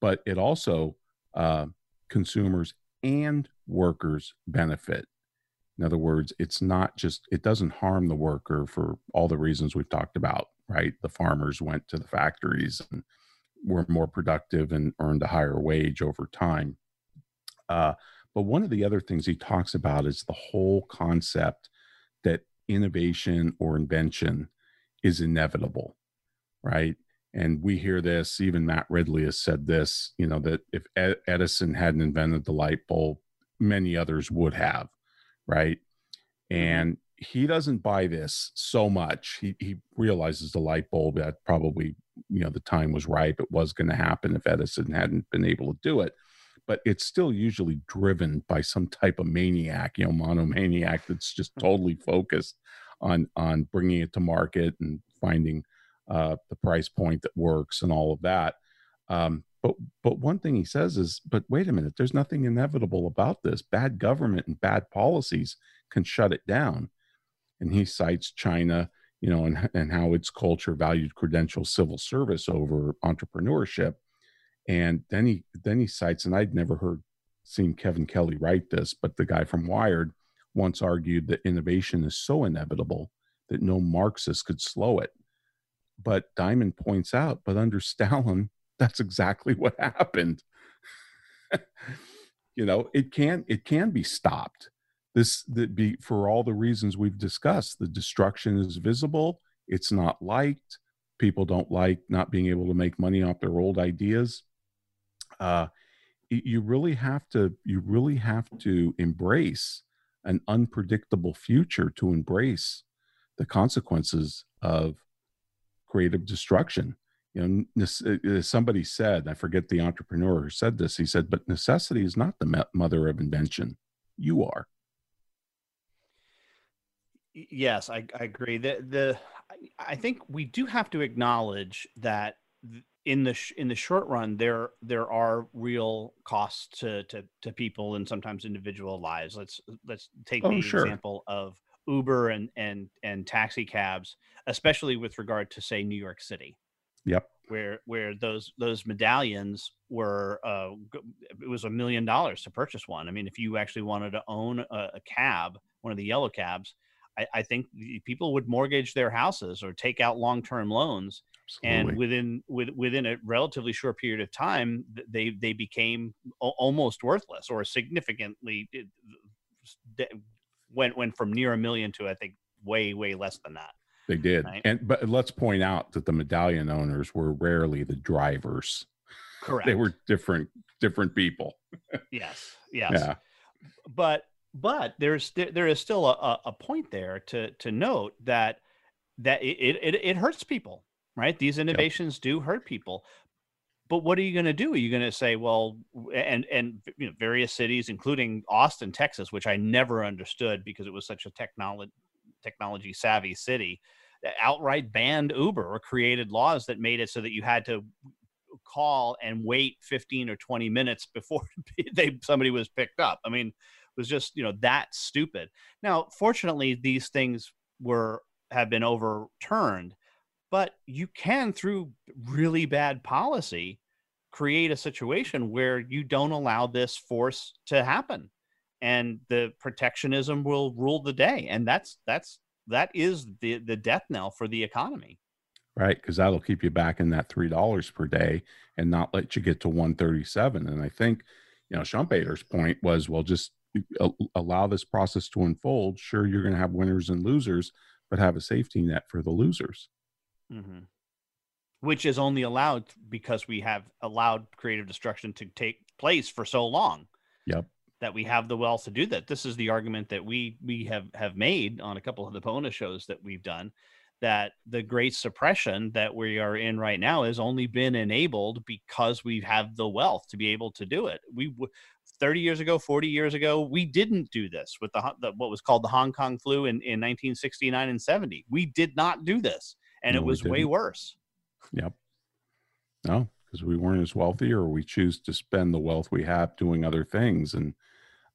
but 0.00 0.20
it 0.26 0.36
also, 0.36 0.96
uh, 1.34 1.66
consumers 2.10 2.74
and 3.02 3.48
workers 3.66 4.34
benefit 4.46 5.06
in 5.80 5.86
other 5.86 5.96
words, 5.96 6.30
it's 6.38 6.60
not 6.60 6.94
just, 6.98 7.26
it 7.32 7.42
doesn't 7.42 7.72
harm 7.72 8.06
the 8.06 8.14
worker 8.14 8.66
for 8.66 8.98
all 9.14 9.28
the 9.28 9.38
reasons 9.38 9.74
we've 9.74 9.88
talked 9.88 10.14
about, 10.14 10.48
right? 10.68 10.92
The 11.00 11.08
farmers 11.08 11.62
went 11.62 11.88
to 11.88 11.96
the 11.96 12.06
factories 12.06 12.82
and 12.92 13.02
were 13.64 13.86
more 13.88 14.06
productive 14.06 14.72
and 14.72 14.92
earned 15.00 15.22
a 15.22 15.28
higher 15.28 15.58
wage 15.58 16.02
over 16.02 16.28
time. 16.30 16.76
Uh, 17.70 17.94
but 18.34 18.42
one 18.42 18.62
of 18.62 18.68
the 18.68 18.84
other 18.84 19.00
things 19.00 19.24
he 19.24 19.34
talks 19.34 19.74
about 19.74 20.04
is 20.04 20.22
the 20.22 20.34
whole 20.34 20.82
concept 20.82 21.70
that 22.24 22.42
innovation 22.68 23.54
or 23.58 23.74
invention 23.74 24.48
is 25.02 25.22
inevitable, 25.22 25.96
right? 26.62 26.96
And 27.32 27.62
we 27.62 27.78
hear 27.78 28.02
this, 28.02 28.38
even 28.38 28.66
Matt 28.66 28.84
Ridley 28.90 29.24
has 29.24 29.40
said 29.40 29.66
this, 29.66 30.12
you 30.18 30.26
know, 30.26 30.40
that 30.40 30.60
if 30.74 30.82
Edison 31.26 31.72
hadn't 31.72 32.02
invented 32.02 32.44
the 32.44 32.52
light 32.52 32.80
bulb, 32.86 33.16
many 33.58 33.96
others 33.96 34.30
would 34.30 34.52
have 34.52 34.90
right? 35.50 35.78
Mm-hmm. 36.50 36.56
And 36.56 36.96
he 37.16 37.46
doesn't 37.46 37.82
buy 37.82 38.06
this 38.06 38.50
so 38.54 38.88
much. 38.88 39.38
He 39.40 39.54
he 39.58 39.76
realizes 39.96 40.52
the 40.52 40.58
light 40.58 40.90
bulb 40.90 41.16
that 41.16 41.44
probably 41.44 41.94
you 42.28 42.40
know 42.40 42.50
the 42.50 42.60
time 42.60 42.92
was 42.92 43.06
ripe. 43.06 43.40
It 43.40 43.50
was 43.50 43.72
going 43.72 43.90
to 43.90 43.96
happen 43.96 44.34
if 44.34 44.46
Edison 44.46 44.92
hadn't 44.92 45.26
been 45.30 45.44
able 45.44 45.72
to 45.72 45.78
do 45.82 46.00
it. 46.00 46.14
But 46.66 46.80
it's 46.84 47.04
still 47.04 47.32
usually 47.32 47.80
driven 47.88 48.44
by 48.48 48.60
some 48.60 48.86
type 48.86 49.18
of 49.18 49.26
maniac, 49.26 49.98
you 49.98 50.04
know, 50.04 50.12
monomaniac 50.12 51.06
that's 51.06 51.34
just 51.34 51.52
hmm. 51.54 51.60
totally 51.60 51.94
focused 51.94 52.56
on 53.00 53.28
on 53.36 53.68
bringing 53.72 54.00
it 54.00 54.12
to 54.14 54.20
market 54.20 54.74
and 54.80 55.00
finding 55.20 55.64
uh, 56.08 56.36
the 56.48 56.56
price 56.56 56.88
point 56.88 57.22
that 57.22 57.36
works 57.36 57.82
and 57.82 57.92
all 57.92 58.12
of 58.12 58.22
that. 58.22 58.54
Um, 59.10 59.44
but 59.62 59.74
but 60.02 60.18
one 60.18 60.38
thing 60.38 60.54
he 60.54 60.64
says 60.64 60.96
is, 60.96 61.20
but 61.28 61.44
wait 61.50 61.68
a 61.68 61.72
minute, 61.72 61.94
there's 61.98 62.14
nothing 62.14 62.44
inevitable 62.44 63.06
about 63.06 63.42
this. 63.42 63.60
Bad 63.60 63.98
government 63.98 64.46
and 64.46 64.58
bad 64.60 64.90
policies 64.90 65.56
can 65.90 66.04
shut 66.04 66.32
it 66.32 66.46
down. 66.46 66.88
And 67.60 67.74
he 67.74 67.84
cites 67.84 68.30
China, 68.30 68.88
you 69.20 69.28
know, 69.28 69.44
and, 69.44 69.68
and 69.74 69.92
how 69.92 70.14
its 70.14 70.30
culture 70.30 70.74
valued 70.74 71.14
credential 71.14 71.66
civil 71.66 71.98
service 71.98 72.48
over 72.48 72.94
entrepreneurship. 73.04 73.96
And 74.66 75.02
then 75.10 75.26
he 75.26 75.44
then 75.52 75.80
he 75.80 75.86
cites, 75.86 76.24
and 76.24 76.34
I'd 76.34 76.54
never 76.54 76.76
heard 76.76 77.02
seen 77.42 77.74
Kevin 77.74 78.06
Kelly 78.06 78.36
write 78.36 78.70
this, 78.70 78.94
but 78.94 79.16
the 79.16 79.26
guy 79.26 79.44
from 79.44 79.66
Wired 79.66 80.12
once 80.54 80.80
argued 80.80 81.26
that 81.26 81.40
innovation 81.44 82.04
is 82.04 82.16
so 82.16 82.44
inevitable 82.44 83.10
that 83.48 83.62
no 83.62 83.80
Marxist 83.80 84.46
could 84.46 84.60
slow 84.60 85.00
it. 85.00 85.10
But 86.02 86.34
Diamond 86.36 86.76
points 86.76 87.12
out, 87.12 87.40
but 87.44 87.56
under 87.56 87.80
Stalin, 87.80 88.50
that's 88.80 88.98
exactly 88.98 89.54
what 89.54 89.74
happened. 89.78 90.42
You 92.56 92.66
know 92.66 92.90
it 92.92 93.10
can 93.10 93.44
it 93.48 93.64
can 93.64 93.90
be 93.90 94.02
stopped. 94.02 94.68
This 95.14 95.44
that 95.44 95.74
be 95.74 95.96
for 96.02 96.28
all 96.28 96.42
the 96.42 96.52
reasons 96.52 96.96
we've 96.96 97.16
discussed 97.16 97.78
the 97.78 97.88
destruction 97.88 98.58
is 98.58 98.76
visible 98.76 99.40
it's 99.70 99.92
not 99.92 100.20
liked 100.20 100.78
people 101.18 101.44
don't 101.44 101.70
like 101.70 102.00
not 102.08 102.30
being 102.30 102.48
able 102.48 102.66
to 102.66 102.74
make 102.74 102.98
money 102.98 103.22
off 103.22 103.38
their 103.40 103.60
old 103.60 103.78
ideas. 103.78 104.42
Uh, 105.38 105.68
you 106.28 106.60
really 106.60 106.94
have 106.94 107.28
to 107.28 107.54
you 107.64 107.80
really 107.86 108.16
have 108.16 108.46
to 108.58 108.94
embrace 108.98 109.82
an 110.24 110.40
unpredictable 110.48 111.34
future 111.34 111.90
to 111.96 112.08
embrace 112.12 112.82
the 113.38 113.46
consequences 113.46 114.44
of 114.62 114.96
creative 115.86 116.24
destruction 116.26 116.96
you 117.34 117.66
know 117.76 117.86
uh, 118.06 118.38
uh, 118.38 118.42
somebody 118.42 118.82
said 118.82 119.28
i 119.28 119.34
forget 119.34 119.68
the 119.68 119.80
entrepreneur 119.80 120.42
who 120.42 120.50
said 120.50 120.78
this 120.78 120.96
he 120.96 121.06
said 121.06 121.30
but 121.30 121.48
necessity 121.48 122.04
is 122.04 122.16
not 122.16 122.34
the 122.38 122.66
mother 122.74 123.08
of 123.08 123.20
invention. 123.20 123.76
You 124.16 124.44
are. 124.44 124.66
Yes 127.32 127.88
i, 127.88 128.04
I 128.18 128.24
agree. 128.24 128.58
The 128.58 128.84
the 128.86 129.18
i 129.78 129.94
think 129.94 130.20
we 130.28 130.44
do 130.44 130.66
have 130.66 130.90
to 130.90 131.00
acknowledge 131.00 131.88
that 131.96 132.36
in 133.06 133.24
the 133.24 133.32
sh- 133.32 133.52
in 133.56 133.68
the 133.68 133.74
short 133.74 134.06
run 134.08 134.36
there 134.36 134.70
there 134.82 135.10
are 135.10 135.46
real 135.54 136.12
costs 136.24 136.80
to 136.80 137.04
to 137.04 137.24
to 137.42 137.52
people 137.52 137.94
and 137.94 138.06
sometimes 138.08 138.44
individual 138.44 139.00
lives. 139.00 139.36
Let's 139.36 139.60
let's 139.86 140.10
take 140.26 140.44
oh, 140.44 140.50
the 140.50 140.60
sure. 140.60 140.82
example 140.82 141.22
of 141.26 141.56
uber 141.86 142.28
and 142.28 142.50
and 142.56 142.88
and 143.02 143.26
taxi 143.26 143.64
cabs 143.64 144.16
especially 144.46 144.96
with 144.96 145.18
regard 145.18 145.50
to 145.50 145.60
say 145.60 145.82
new 145.82 145.96
york 145.96 146.20
city 146.20 146.56
Yep. 147.06 147.26
Where 147.48 147.80
where 147.84 148.14
those 148.14 148.52
those 148.58 148.86
medallions 148.86 149.72
were 149.88 150.40
uh, 150.44 150.70
it 151.42 151.48
was 151.48 151.64
a 151.64 151.70
million 151.70 152.04
dollars 152.04 152.42
to 152.42 152.50
purchase 152.50 152.86
one. 152.86 153.08
I 153.08 153.10
mean, 153.10 153.26
if 153.26 153.38
you 153.38 153.56
actually 153.56 153.82
wanted 153.82 154.12
to 154.12 154.22
own 154.28 154.60
a, 154.60 154.88
a 154.94 155.00
cab, 155.04 155.58
one 155.80 155.90
of 155.90 155.96
the 155.96 156.04
yellow 156.04 156.28
cabs, 156.28 156.74
I, 157.18 157.26
I, 157.34 157.42
think 157.42 157.66
people 158.04 158.32
would 158.34 158.48
mortgage 158.48 158.94
their 158.94 159.10
houses 159.10 159.62
or 159.62 159.72
take 159.72 160.00
out 160.00 160.16
long 160.16 160.42
term 160.42 160.70
loans. 160.70 161.22
Absolutely. 161.64 161.90
And 161.90 161.98
within 161.98 162.42
with, 162.46 162.68
within 162.76 163.06
a 163.06 163.16
relatively 163.24 163.72
short 163.72 163.98
period 163.98 164.20
of 164.20 164.30
time, 164.30 164.84
they 165.08 165.30
they 165.30 165.52
became 165.52 166.14
almost 166.40 167.02
worthless 167.02 167.48
or 167.50 167.64
significantly 167.64 168.68
went 170.72 170.96
went 170.96 171.16
from 171.16 171.32
near 171.32 171.52
a 171.52 171.58
million 171.58 171.90
to 171.92 172.08
I 172.08 172.14
think 172.14 172.34
way 172.64 172.94
way 172.94 173.14
less 173.14 173.38
than 173.44 173.54
that. 173.54 173.70
They 174.10 174.16
did. 174.16 174.44
Right? 174.44 174.60
And 174.64 174.88
but 174.88 175.08
let's 175.08 175.30
point 175.30 175.62
out 175.62 175.92
that 175.92 176.04
the 176.04 176.10
medallion 176.10 176.68
owners 176.68 177.14
were 177.14 177.32
rarely 177.32 177.84
the 177.84 177.94
drivers. 177.94 178.86
Correct. 179.40 179.66
they 179.66 179.76
were 179.76 179.94
different 180.08 180.48
different 180.80 181.14
people. 181.14 181.58
yes. 182.10 182.56
Yes. 182.72 182.90
Yeah. 182.92 183.14
But 183.88 184.24
but 184.52 184.94
there's 184.98 185.30
there 185.30 185.68
is 185.68 185.78
still 185.78 186.06
a, 186.06 186.40
a 186.44 186.50
point 186.50 186.90
there 186.90 187.20
to 187.28 187.52
to 187.52 187.70
note 187.70 188.14
that 188.24 188.58
that 189.18 189.44
it 189.44 189.78
it, 189.80 189.94
it 190.02 190.16
hurts 190.16 190.42
people, 190.42 190.82
right? 191.16 191.38
These 191.38 191.60
innovations 191.60 192.16
yep. 192.16 192.22
do 192.22 192.40
hurt 192.40 192.66
people. 192.66 193.04
But 193.88 194.02
what 194.02 194.18
are 194.18 194.22
you 194.22 194.32
going 194.32 194.44
to 194.44 194.52
do? 194.52 194.74
Are 194.74 194.76
you 194.76 194.90
going 194.90 195.02
to 195.02 195.12
say, 195.12 195.36
well, 195.36 195.78
and 196.12 196.46
and 196.50 196.80
you 196.96 197.06
know, 197.06 197.12
various 197.16 197.52
cities, 197.52 197.88
including 197.88 198.42
Austin, 198.48 198.90
Texas, 198.90 199.30
which 199.30 199.46
I 199.46 199.56
never 199.56 200.04
understood 200.04 200.64
because 200.64 200.88
it 200.88 200.92
was 200.92 201.06
such 201.06 201.26
a 201.26 201.30
technology 201.30 201.92
technology 202.42 202.92
savvy 202.92 203.34
city 203.34 203.80
outright 204.40 204.92
banned 204.92 205.32
Uber 205.36 205.64
or 205.64 205.78
created 205.78 206.30
laws 206.30 206.66
that 206.66 206.78
made 206.78 207.00
it 207.00 207.10
so 207.10 207.20
that 207.20 207.32
you 207.32 207.42
had 207.42 207.64
to 207.66 207.84
call 208.66 209.16
and 209.22 209.44
wait 209.44 209.76
15 209.82 210.28
or 210.28 210.36
20 210.36 210.68
minutes 210.68 211.06
before 211.06 211.42
they 211.94 212.18
somebody 212.22 212.50
was 212.50 212.68
picked 212.68 213.00
up. 213.00 213.20
I 213.24 213.28
mean, 213.28 213.48
it 213.48 213.54
was 213.96 214.08
just, 214.08 214.36
you 214.36 214.42
know, 214.42 214.52
that 214.60 214.94
stupid. 214.94 215.48
Now, 215.82 216.08
fortunately, 216.18 216.74
these 216.74 217.08
things 217.08 217.52
were 217.80 218.22
have 218.50 218.68
been 218.68 218.82
overturned, 218.82 219.94
but 220.50 220.72
you 220.86 221.06
can 221.06 221.52
through 221.52 221.90
really 222.28 222.66
bad 222.66 223.02
policy 223.02 223.78
create 224.32 224.70
a 224.70 224.76
situation 224.76 225.50
where 225.50 225.80
you 225.80 226.04
don't 226.04 226.30
allow 226.30 226.66
this 226.66 226.96
force 226.96 227.54
to 227.66 227.82
happen 227.84 228.30
and 228.80 229.20
the 229.28 229.52
protectionism 229.58 230.42
will 230.44 230.72
rule 230.74 231.02
the 231.02 231.12
day 231.12 231.48
and 231.50 231.66
that's 231.66 231.98
that's 232.06 232.38
that 232.70 232.90
is 232.94 233.26
the 233.40 233.58
the 233.58 233.76
death 233.76 234.04
knell 234.08 234.30
for 234.30 234.48
the 234.48 234.62
economy. 234.62 235.18
Right 235.76 235.96
because 236.00 236.16
that'll 236.16 236.40
keep 236.40 236.62
you 236.62 236.70
back 236.70 237.00
in 237.00 237.10
that 237.10 237.28
three 237.28 237.48
dollars 237.48 237.90
per 237.90 238.06
day 238.06 238.42
and 238.76 238.90
not 238.90 239.14
let 239.14 239.36
you 239.36 239.42
get 239.42 239.60
to 239.60 239.68
137 239.68 240.66
and 240.66 240.82
i 240.82 240.88
think 240.88 241.22
you 241.68 241.76
know 241.76 241.82
schumpeter's 241.82 242.42
point 242.42 242.76
was 242.82 243.08
well 243.08 243.22
just 243.22 243.52
allow 244.34 244.66
this 244.66 244.84
process 244.84 245.28
to 245.28 245.42
unfold. 245.42 245.98
Sure 245.98 246.26
you're 246.26 246.42
going 246.42 246.54
to 246.54 246.60
have 246.60 246.72
winners 246.72 247.08
and 247.08 247.22
losers 247.22 247.72
but 248.10 248.18
have 248.18 248.36
a 248.36 248.40
safety 248.40 248.82
net 248.82 249.04
for 249.08 249.22
the 249.22 249.30
losers. 249.30 249.88
Mm-hmm. 250.52 250.80
which 251.78 252.04
is 252.04 252.18
only 252.18 252.42
allowed 252.42 252.86
because 253.08 253.46
we 253.46 253.60
have 253.60 253.84
allowed 254.02 254.48
creative 254.56 254.88
destruction 254.88 255.32
to 255.34 255.44
take 255.46 255.76
place 255.96 256.28
for 256.28 256.44
so 256.44 256.66
long. 256.66 257.06
Yep 257.46 257.66
that 258.00 258.14
we 258.14 258.24
have 258.24 258.48
the 258.48 258.56
wealth 258.56 258.84
to 258.84 258.90
do 258.90 259.06
that. 259.06 259.26
This 259.26 259.44
is 259.44 259.56
the 259.56 259.70
argument 259.70 260.08
that 260.08 260.24
we 260.24 260.56
we 260.64 260.84
have 260.84 261.06
have 261.14 261.36
made 261.36 261.80
on 261.80 261.96
a 261.96 262.00
couple 262.00 262.26
of 262.26 262.32
the 262.32 262.40
bonus 262.40 262.74
shows 262.74 263.06
that 263.06 263.22
we've 263.22 263.42
done 263.42 263.72
that 264.20 264.52
the 264.66 264.82
great 264.82 265.14
suppression 265.14 265.90
that 265.92 266.14
we 266.14 266.38
are 266.38 266.56
in 266.56 266.78
right 266.78 267.00
now 267.00 267.22
has 267.22 267.40
only 267.40 267.66
been 267.66 267.94
enabled 267.94 268.64
because 268.66 269.24
we 269.24 269.40
have 269.40 269.76
the 269.76 269.88
wealth 269.88 270.26
to 270.28 270.36
be 270.36 270.48
able 270.48 270.70
to 270.70 270.84
do 270.84 271.06
it. 271.06 271.20
We 271.34 271.54
30 272.18 272.40
years 272.40 272.60
ago, 272.60 272.78
40 272.78 273.08
years 273.08 273.32
ago, 273.32 273.62
we 273.62 273.86
didn't 273.86 274.30
do 274.30 274.48
this 274.48 274.76
with 274.80 274.92
the, 274.92 275.14
the 275.20 275.32
what 275.36 275.50
was 275.50 275.62
called 275.62 275.82
the 275.82 275.88
Hong 275.88 276.12
Kong 276.12 276.38
flu 276.38 276.66
in, 276.66 276.76
in 276.82 277.00
1969 277.00 277.88
and 277.88 278.00
70. 278.00 278.44
We 278.50 278.66
did 278.66 278.94
not 278.94 279.24
do 279.24 279.40
this, 279.40 279.76
and 280.04 280.14
no, 280.14 280.20
it 280.20 280.24
was 280.24 280.44
way 280.44 280.64
worse. 280.64 281.16
Yep. 281.72 281.92
No, 283.06 283.28
because 283.46 283.64
we 283.64 283.78
weren't 283.78 284.02
as 284.02 284.14
wealthy, 284.14 284.52
or 284.52 284.64
we 284.64 284.84
choose 284.84 285.18
to 285.20 285.32
spend 285.32 285.72
the 285.72 285.78
wealth 285.78 286.08
we 286.10 286.24
have 286.24 286.56
doing 286.56 286.84
other 286.84 287.04
things, 287.04 287.54
and 287.54 287.74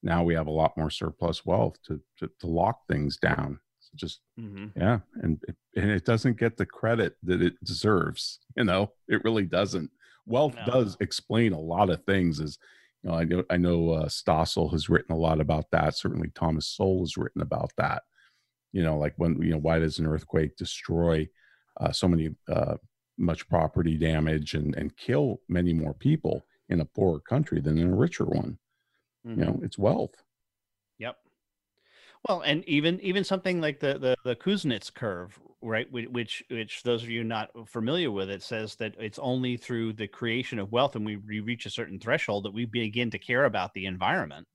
now 0.06 0.24
we 0.24 0.36
have 0.36 0.48
a 0.48 0.52
lot 0.52 0.78
more 0.78 0.92
surplus 0.92 1.46
wealth 1.46 1.76
to 1.88 2.00
to, 2.20 2.30
to 2.40 2.48
lock 2.48 2.88
things 2.88 3.18
down. 3.18 3.60
Just 3.96 4.20
mm-hmm. 4.40 4.78
yeah 4.78 5.00
and 5.22 5.42
and 5.76 5.90
it 5.90 6.04
doesn't 6.06 6.38
get 6.38 6.58
the 6.58 6.66
credit 6.66 7.16
that 7.24 7.42
it 7.42 7.54
deserves 7.64 8.40
you 8.58 8.64
know? 8.64 8.92
It 9.08 9.24
really 9.24 9.46
doesn't. 9.46 9.90
Wealth 10.26 10.56
no. 10.56 10.74
does 10.74 10.98
explain 11.00 11.54
a 11.54 11.60
lot 11.60 11.90
of 11.90 12.04
things 12.04 12.40
as 12.40 12.58
you 13.04 13.10
know 13.10 13.18
i 13.18 13.24
know 13.24 13.44
i 13.50 13.58
know 13.58 13.92
uh, 13.92 14.06
stossel 14.06 14.72
has 14.72 14.90
written 14.90 15.14
a 15.14 15.18
lot 15.18 15.42
about 15.42 15.66
that. 15.72 15.96
Certainly 15.96 16.32
thomas 16.36 16.68
sowell 16.68 17.02
has 17.02 17.18
written 17.18 17.42
about 17.42 17.72
that. 17.78 18.04
You 18.74 18.84
know 18.84 18.98
like 18.98 19.14
when 19.18 19.42
you 19.42 19.52
know 19.52 19.60
why 19.60 19.80
does 19.80 20.00
an 20.00 20.08
earthquake 20.08 20.56
destroy 20.58 21.28
uh, 21.80 21.92
so 21.92 22.08
many 22.08 22.30
uh, 22.50 22.76
much 23.18 23.48
property 23.48 23.98
damage 23.98 24.54
and 24.54 24.76
and 24.76 24.96
kill 24.98 25.42
many 25.48 25.74
more 25.74 25.94
people 25.94 26.46
in 26.68 26.82
a 26.82 26.86
poorer 26.86 27.20
country 27.20 27.62
than 27.62 27.78
in 27.78 27.94
a 27.94 27.96
richer 27.96 28.26
one 28.26 28.58
mm-hmm. 29.26 29.40
you 29.40 29.46
know 29.46 29.60
it's 29.64 29.78
wealth. 29.78 30.16
Yep. 31.00 31.18
Well 32.28 32.42
and 32.42 32.64
even 32.66 33.00
even 33.02 33.24
something 33.24 33.62
like 33.62 33.80
the 33.80 33.98
the, 33.98 34.16
the 34.24 34.36
kuznets 34.36 34.94
curve 34.94 35.40
right 35.62 35.92
which 35.92 36.44
which 36.50 36.84
those 36.84 37.02
of 37.02 37.10
you 37.10 37.24
not 37.24 37.50
familiar 37.68 38.12
with 38.12 38.30
it 38.30 38.44
says 38.44 38.76
that 38.76 38.94
it's 39.00 39.20
only 39.20 39.58
through 39.58 39.94
the 39.94 40.08
creation 40.08 40.60
of 40.60 40.72
wealth 40.72 40.96
and 40.96 41.06
we, 41.06 41.18
we 41.18 41.40
reach 41.40 41.66
a 41.66 41.72
certain 41.72 42.00
threshold 42.00 42.46
that 42.46 42.54
we 42.54 42.66
begin 42.66 43.10
to 43.10 43.18
care 43.18 43.46
about 43.46 43.74
the 43.74 43.86
environment. 43.86 44.48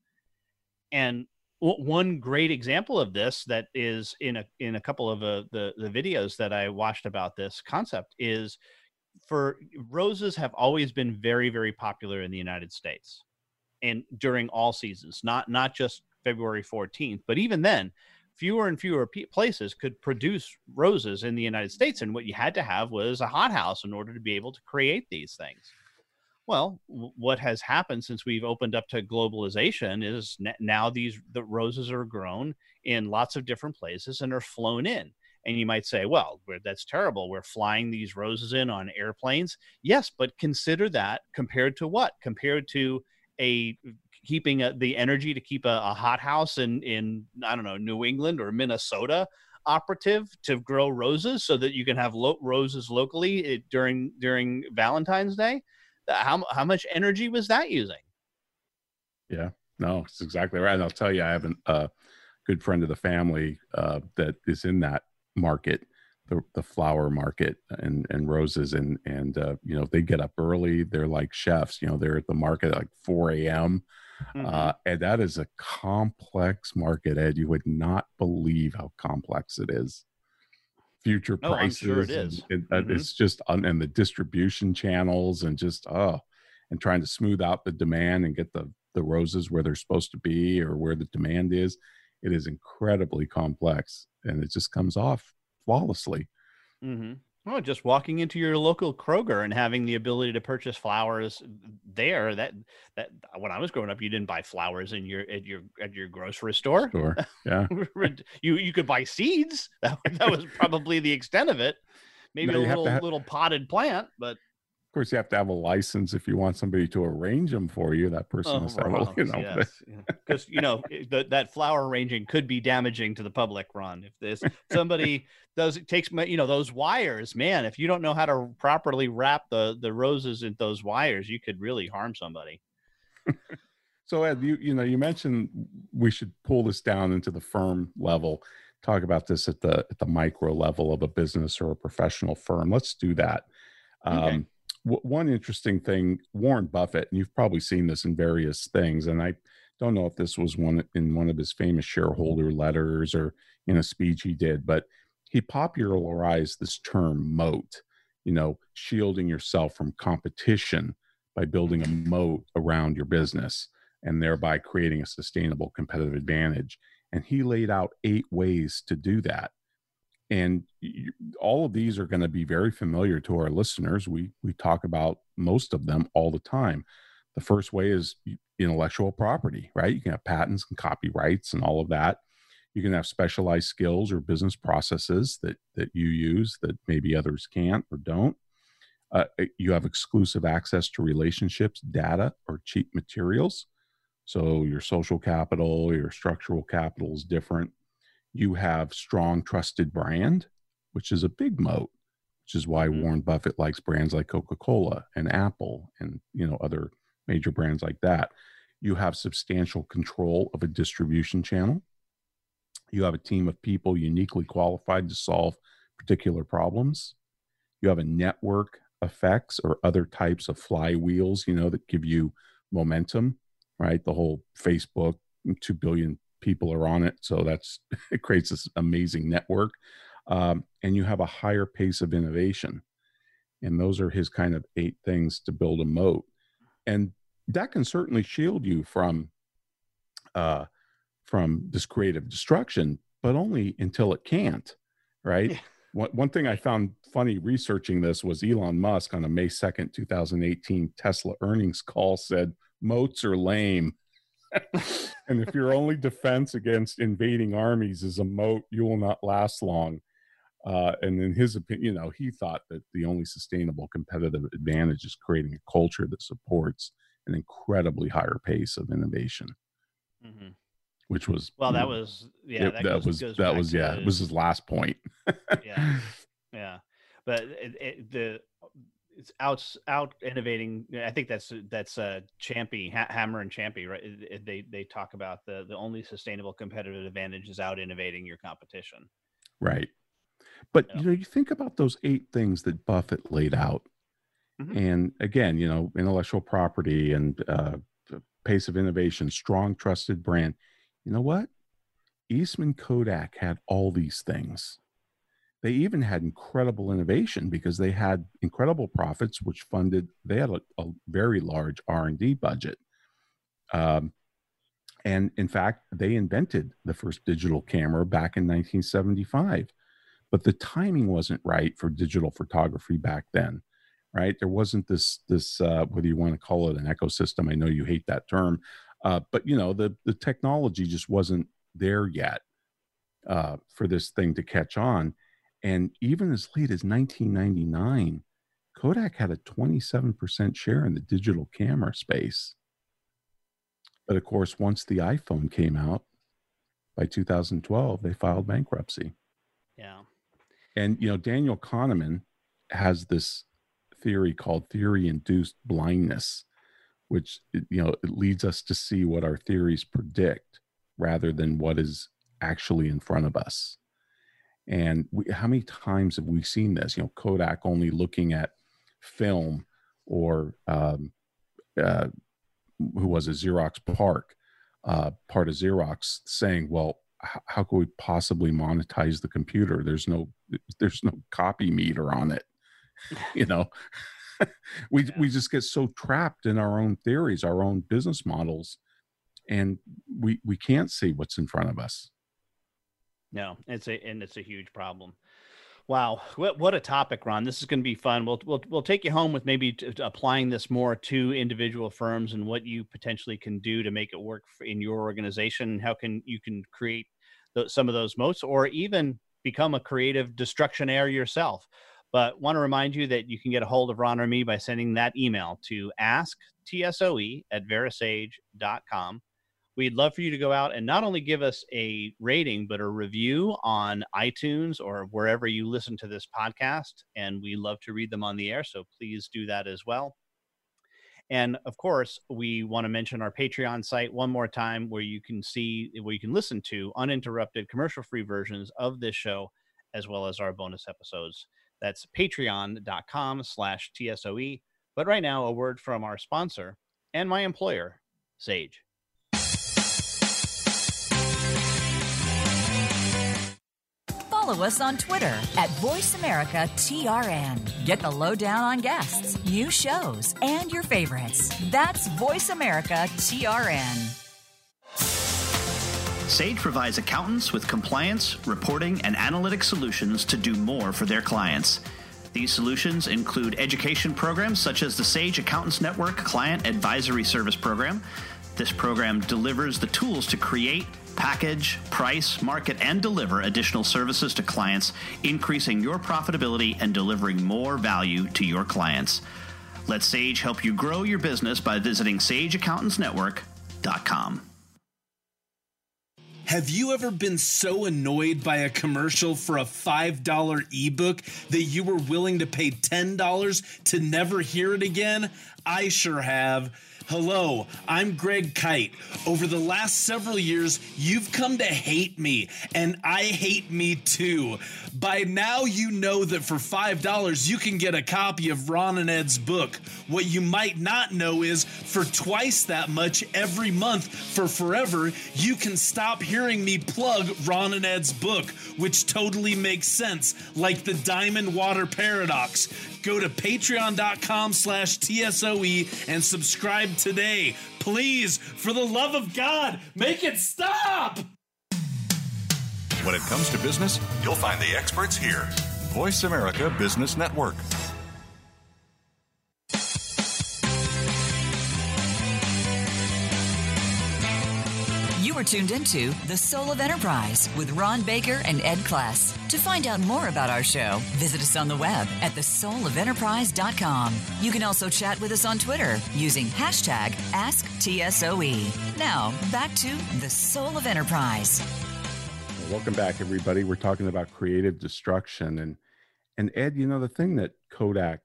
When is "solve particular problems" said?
215.14-217.14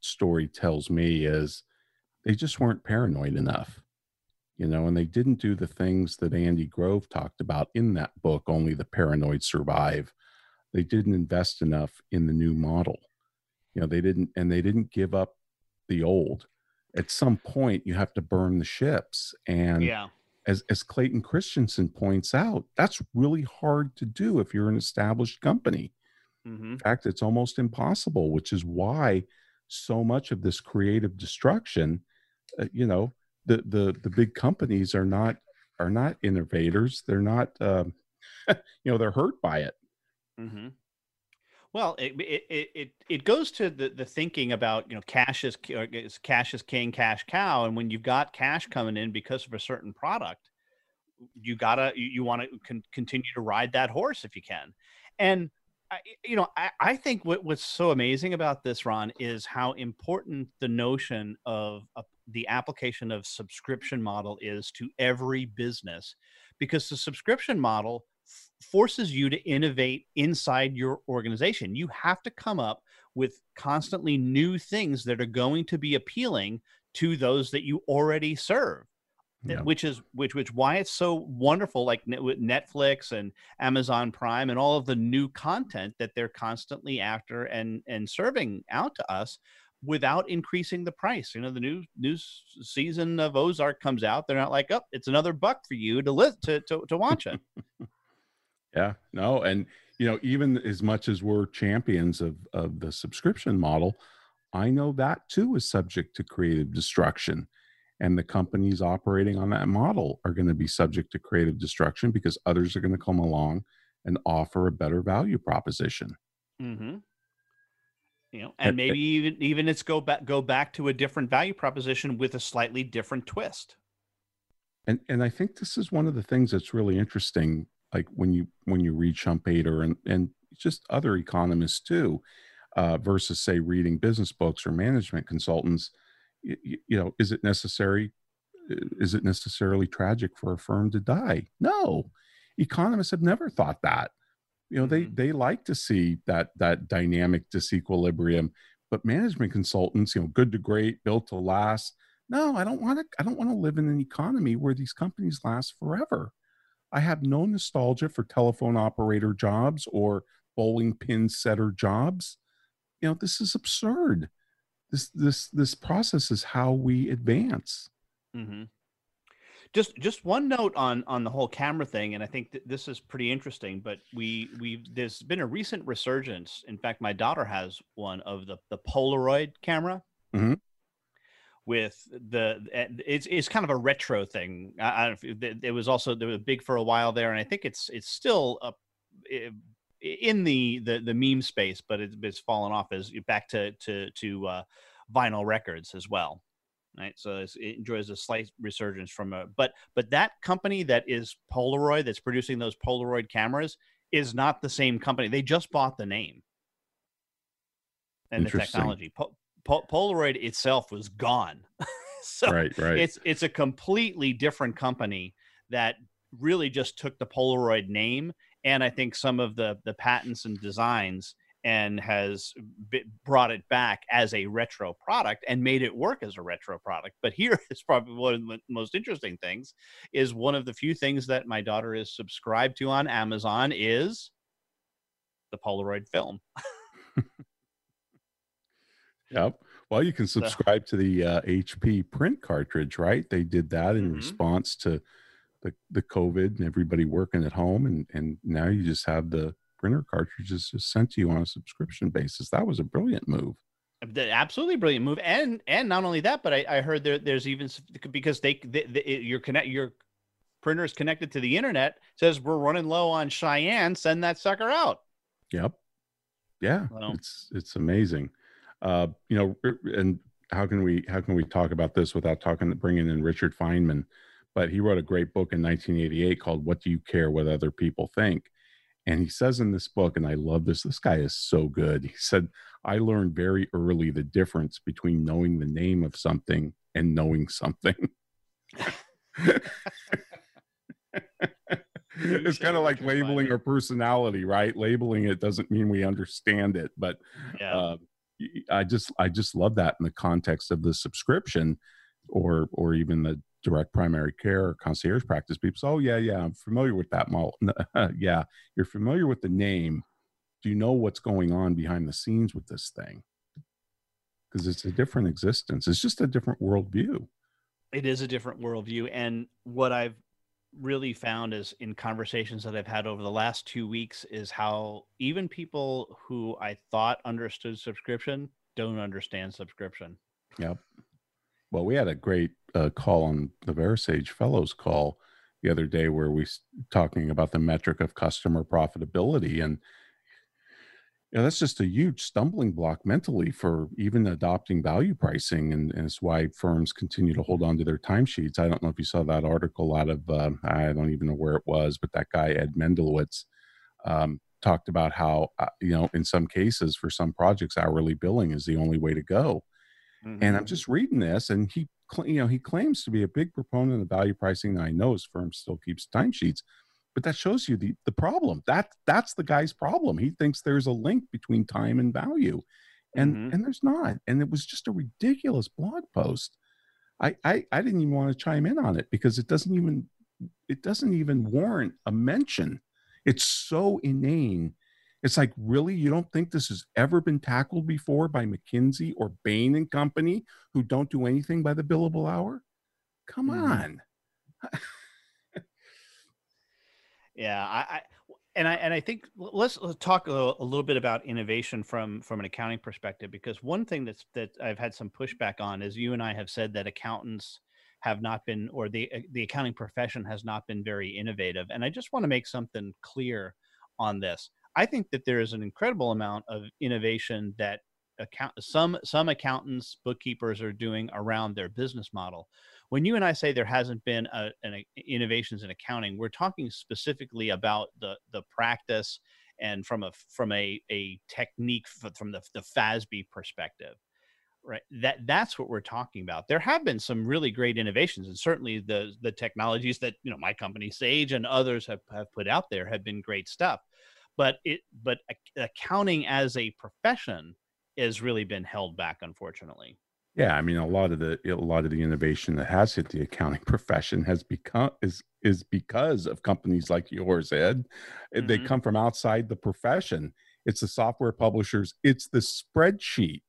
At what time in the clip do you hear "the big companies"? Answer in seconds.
34.02-34.94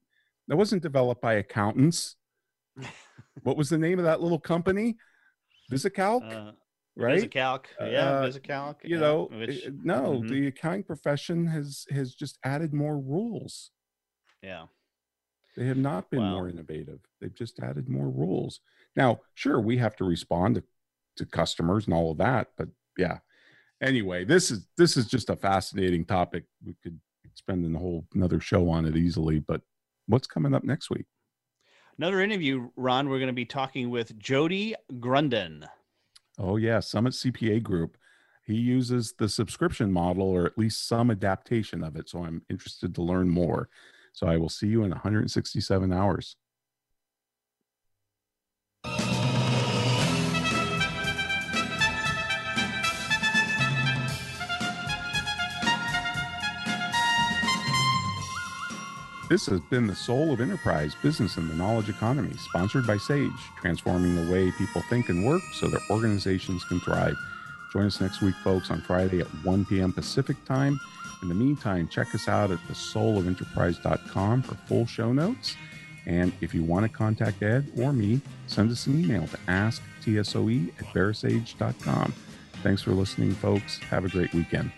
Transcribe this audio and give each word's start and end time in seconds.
that 0.47 0.57
wasn't 0.57 0.83
developed 0.83 1.21
by 1.21 1.35
accountants. 1.35 2.15
What 3.43 3.55
was 3.55 3.69
the 3.69 3.77
name 3.77 3.99
of 3.99 4.05
that 4.05 4.21
little 4.21 4.39
company? 4.39 4.97
Visicalc 5.71 6.29
uh, 6.33 6.51
right? 6.99 7.29
VisiCalc, 7.29 7.65
yeah, 7.79 7.85
uh, 7.85 8.27
VisiCalc. 8.27 8.75
You 8.83 8.95
yeah, 8.95 8.99
know, 8.99 9.29
which, 9.31 9.67
no, 9.83 10.21
mm-hmm. 10.21 10.27
the 10.27 10.47
accounting 10.47 10.83
profession 10.83 11.47
has 11.47 11.85
has 11.89 12.13
just 12.13 12.37
added 12.43 12.73
more 12.73 12.97
rules. 12.97 13.71
Yeah, 14.43 14.65
they 15.57 15.65
have 15.65 15.77
not 15.77 16.09
been 16.09 16.23
more 16.23 16.49
innovative. 16.49 16.99
They've 17.19 17.33
just 17.33 17.59
added 17.59 17.89
more 17.89 18.09
rules. 18.09 18.59
Now, 18.95 19.21
sure, 19.35 19.59
we 19.59 19.77
have 19.77 19.95
to 19.97 20.03
respond 20.03 20.55
to, 20.55 20.63
to 21.17 21.25
customers 21.25 21.85
and 21.85 21.93
all 21.93 22.11
of 22.11 22.17
that, 22.17 22.47
but 22.57 22.69
yeah. 22.97 23.19
Anyway, 23.81 24.25
this 24.25 24.51
is 24.51 24.67
this 24.77 24.97
is 24.97 25.07
just 25.07 25.29
a 25.29 25.35
fascinating 25.35 26.03
topic. 26.03 26.43
We 26.65 26.75
could 26.83 26.99
spend 27.35 27.75
a 27.75 27.79
whole 27.79 28.05
another 28.13 28.39
show 28.39 28.69
on 28.69 28.85
it 28.85 28.95
easily. 28.95 29.39
But 29.39 29.61
what's 30.07 30.27
coming 30.27 30.53
up 30.53 30.63
next 30.63 30.89
week? 30.89 31.05
Another 31.97 32.21
interview, 32.21 32.69
Ron, 32.75 33.09
we're 33.09 33.17
going 33.17 33.27
to 33.27 33.33
be 33.33 33.45
talking 33.45 33.89
with 33.89 34.17
Jody 34.17 34.75
Grunden. 34.99 35.65
Oh, 36.39 36.55
yeah, 36.55 36.79
Summit 36.79 37.13
CPA 37.13 37.61
Group. 37.61 37.97
He 38.43 38.55
uses 38.55 39.13
the 39.17 39.29
subscription 39.29 39.91
model 39.91 40.23
or 40.23 40.45
at 40.45 40.57
least 40.57 40.87
some 40.87 41.11
adaptation 41.11 41.83
of 41.83 41.95
it. 41.95 42.09
So 42.09 42.23
I'm 42.23 42.41
interested 42.49 42.95
to 42.95 43.03
learn 43.03 43.29
more. 43.29 43.69
So 44.13 44.25
I 44.25 44.37
will 44.37 44.49
see 44.49 44.67
you 44.67 44.83
in 44.83 44.89
167 44.89 45.93
hours. 45.93 46.35
This 59.29 59.45
has 59.45 59.59
been 59.59 59.85
the 59.85 59.93
Soul 59.93 60.33
of 60.33 60.41
Enterprise 60.41 60.95
Business 61.03 61.37
and 61.37 61.47
the 61.47 61.53
Knowledge 61.53 61.87
Economy, 61.87 62.33
sponsored 62.37 62.87
by 62.87 62.97
Sage, 62.97 63.29
transforming 63.61 64.15
the 64.15 64.31
way 64.31 64.51
people 64.53 64.81
think 64.89 65.09
and 65.09 65.23
work 65.23 65.43
so 65.53 65.67
their 65.67 65.79
organizations 65.91 66.63
can 66.63 66.79
thrive. 66.79 67.15
Join 67.71 67.85
us 67.85 68.01
next 68.01 68.23
week, 68.23 68.33
folks, 68.43 68.71
on 68.71 68.81
Friday 68.81 69.19
at 69.19 69.27
1 69.27 69.65
p.m. 69.65 69.93
Pacific 69.93 70.35
time. 70.45 70.79
In 71.21 71.29
the 71.29 71.35
meantime, 71.35 71.87
check 71.87 72.15
us 72.15 72.27
out 72.27 72.49
at 72.49 72.57
thesoulofenterprise.com 72.67 74.41
for 74.41 74.55
full 74.65 74.87
show 74.87 75.13
notes. 75.13 75.55
And 76.07 76.33
if 76.41 76.55
you 76.55 76.63
want 76.63 76.87
to 76.87 76.89
contact 76.89 77.43
Ed 77.43 77.71
or 77.77 77.93
me, 77.93 78.21
send 78.47 78.71
us 78.71 78.87
an 78.87 78.99
email 78.99 79.27
to 79.27 79.37
asktsoe 79.47 80.69
at 80.79 80.85
verasage.com. 80.85 82.15
Thanks 82.63 82.81
for 82.81 82.91
listening, 82.93 83.33
folks. 83.33 83.77
Have 83.77 84.05
a 84.05 84.09
great 84.09 84.33
weekend. 84.33 84.71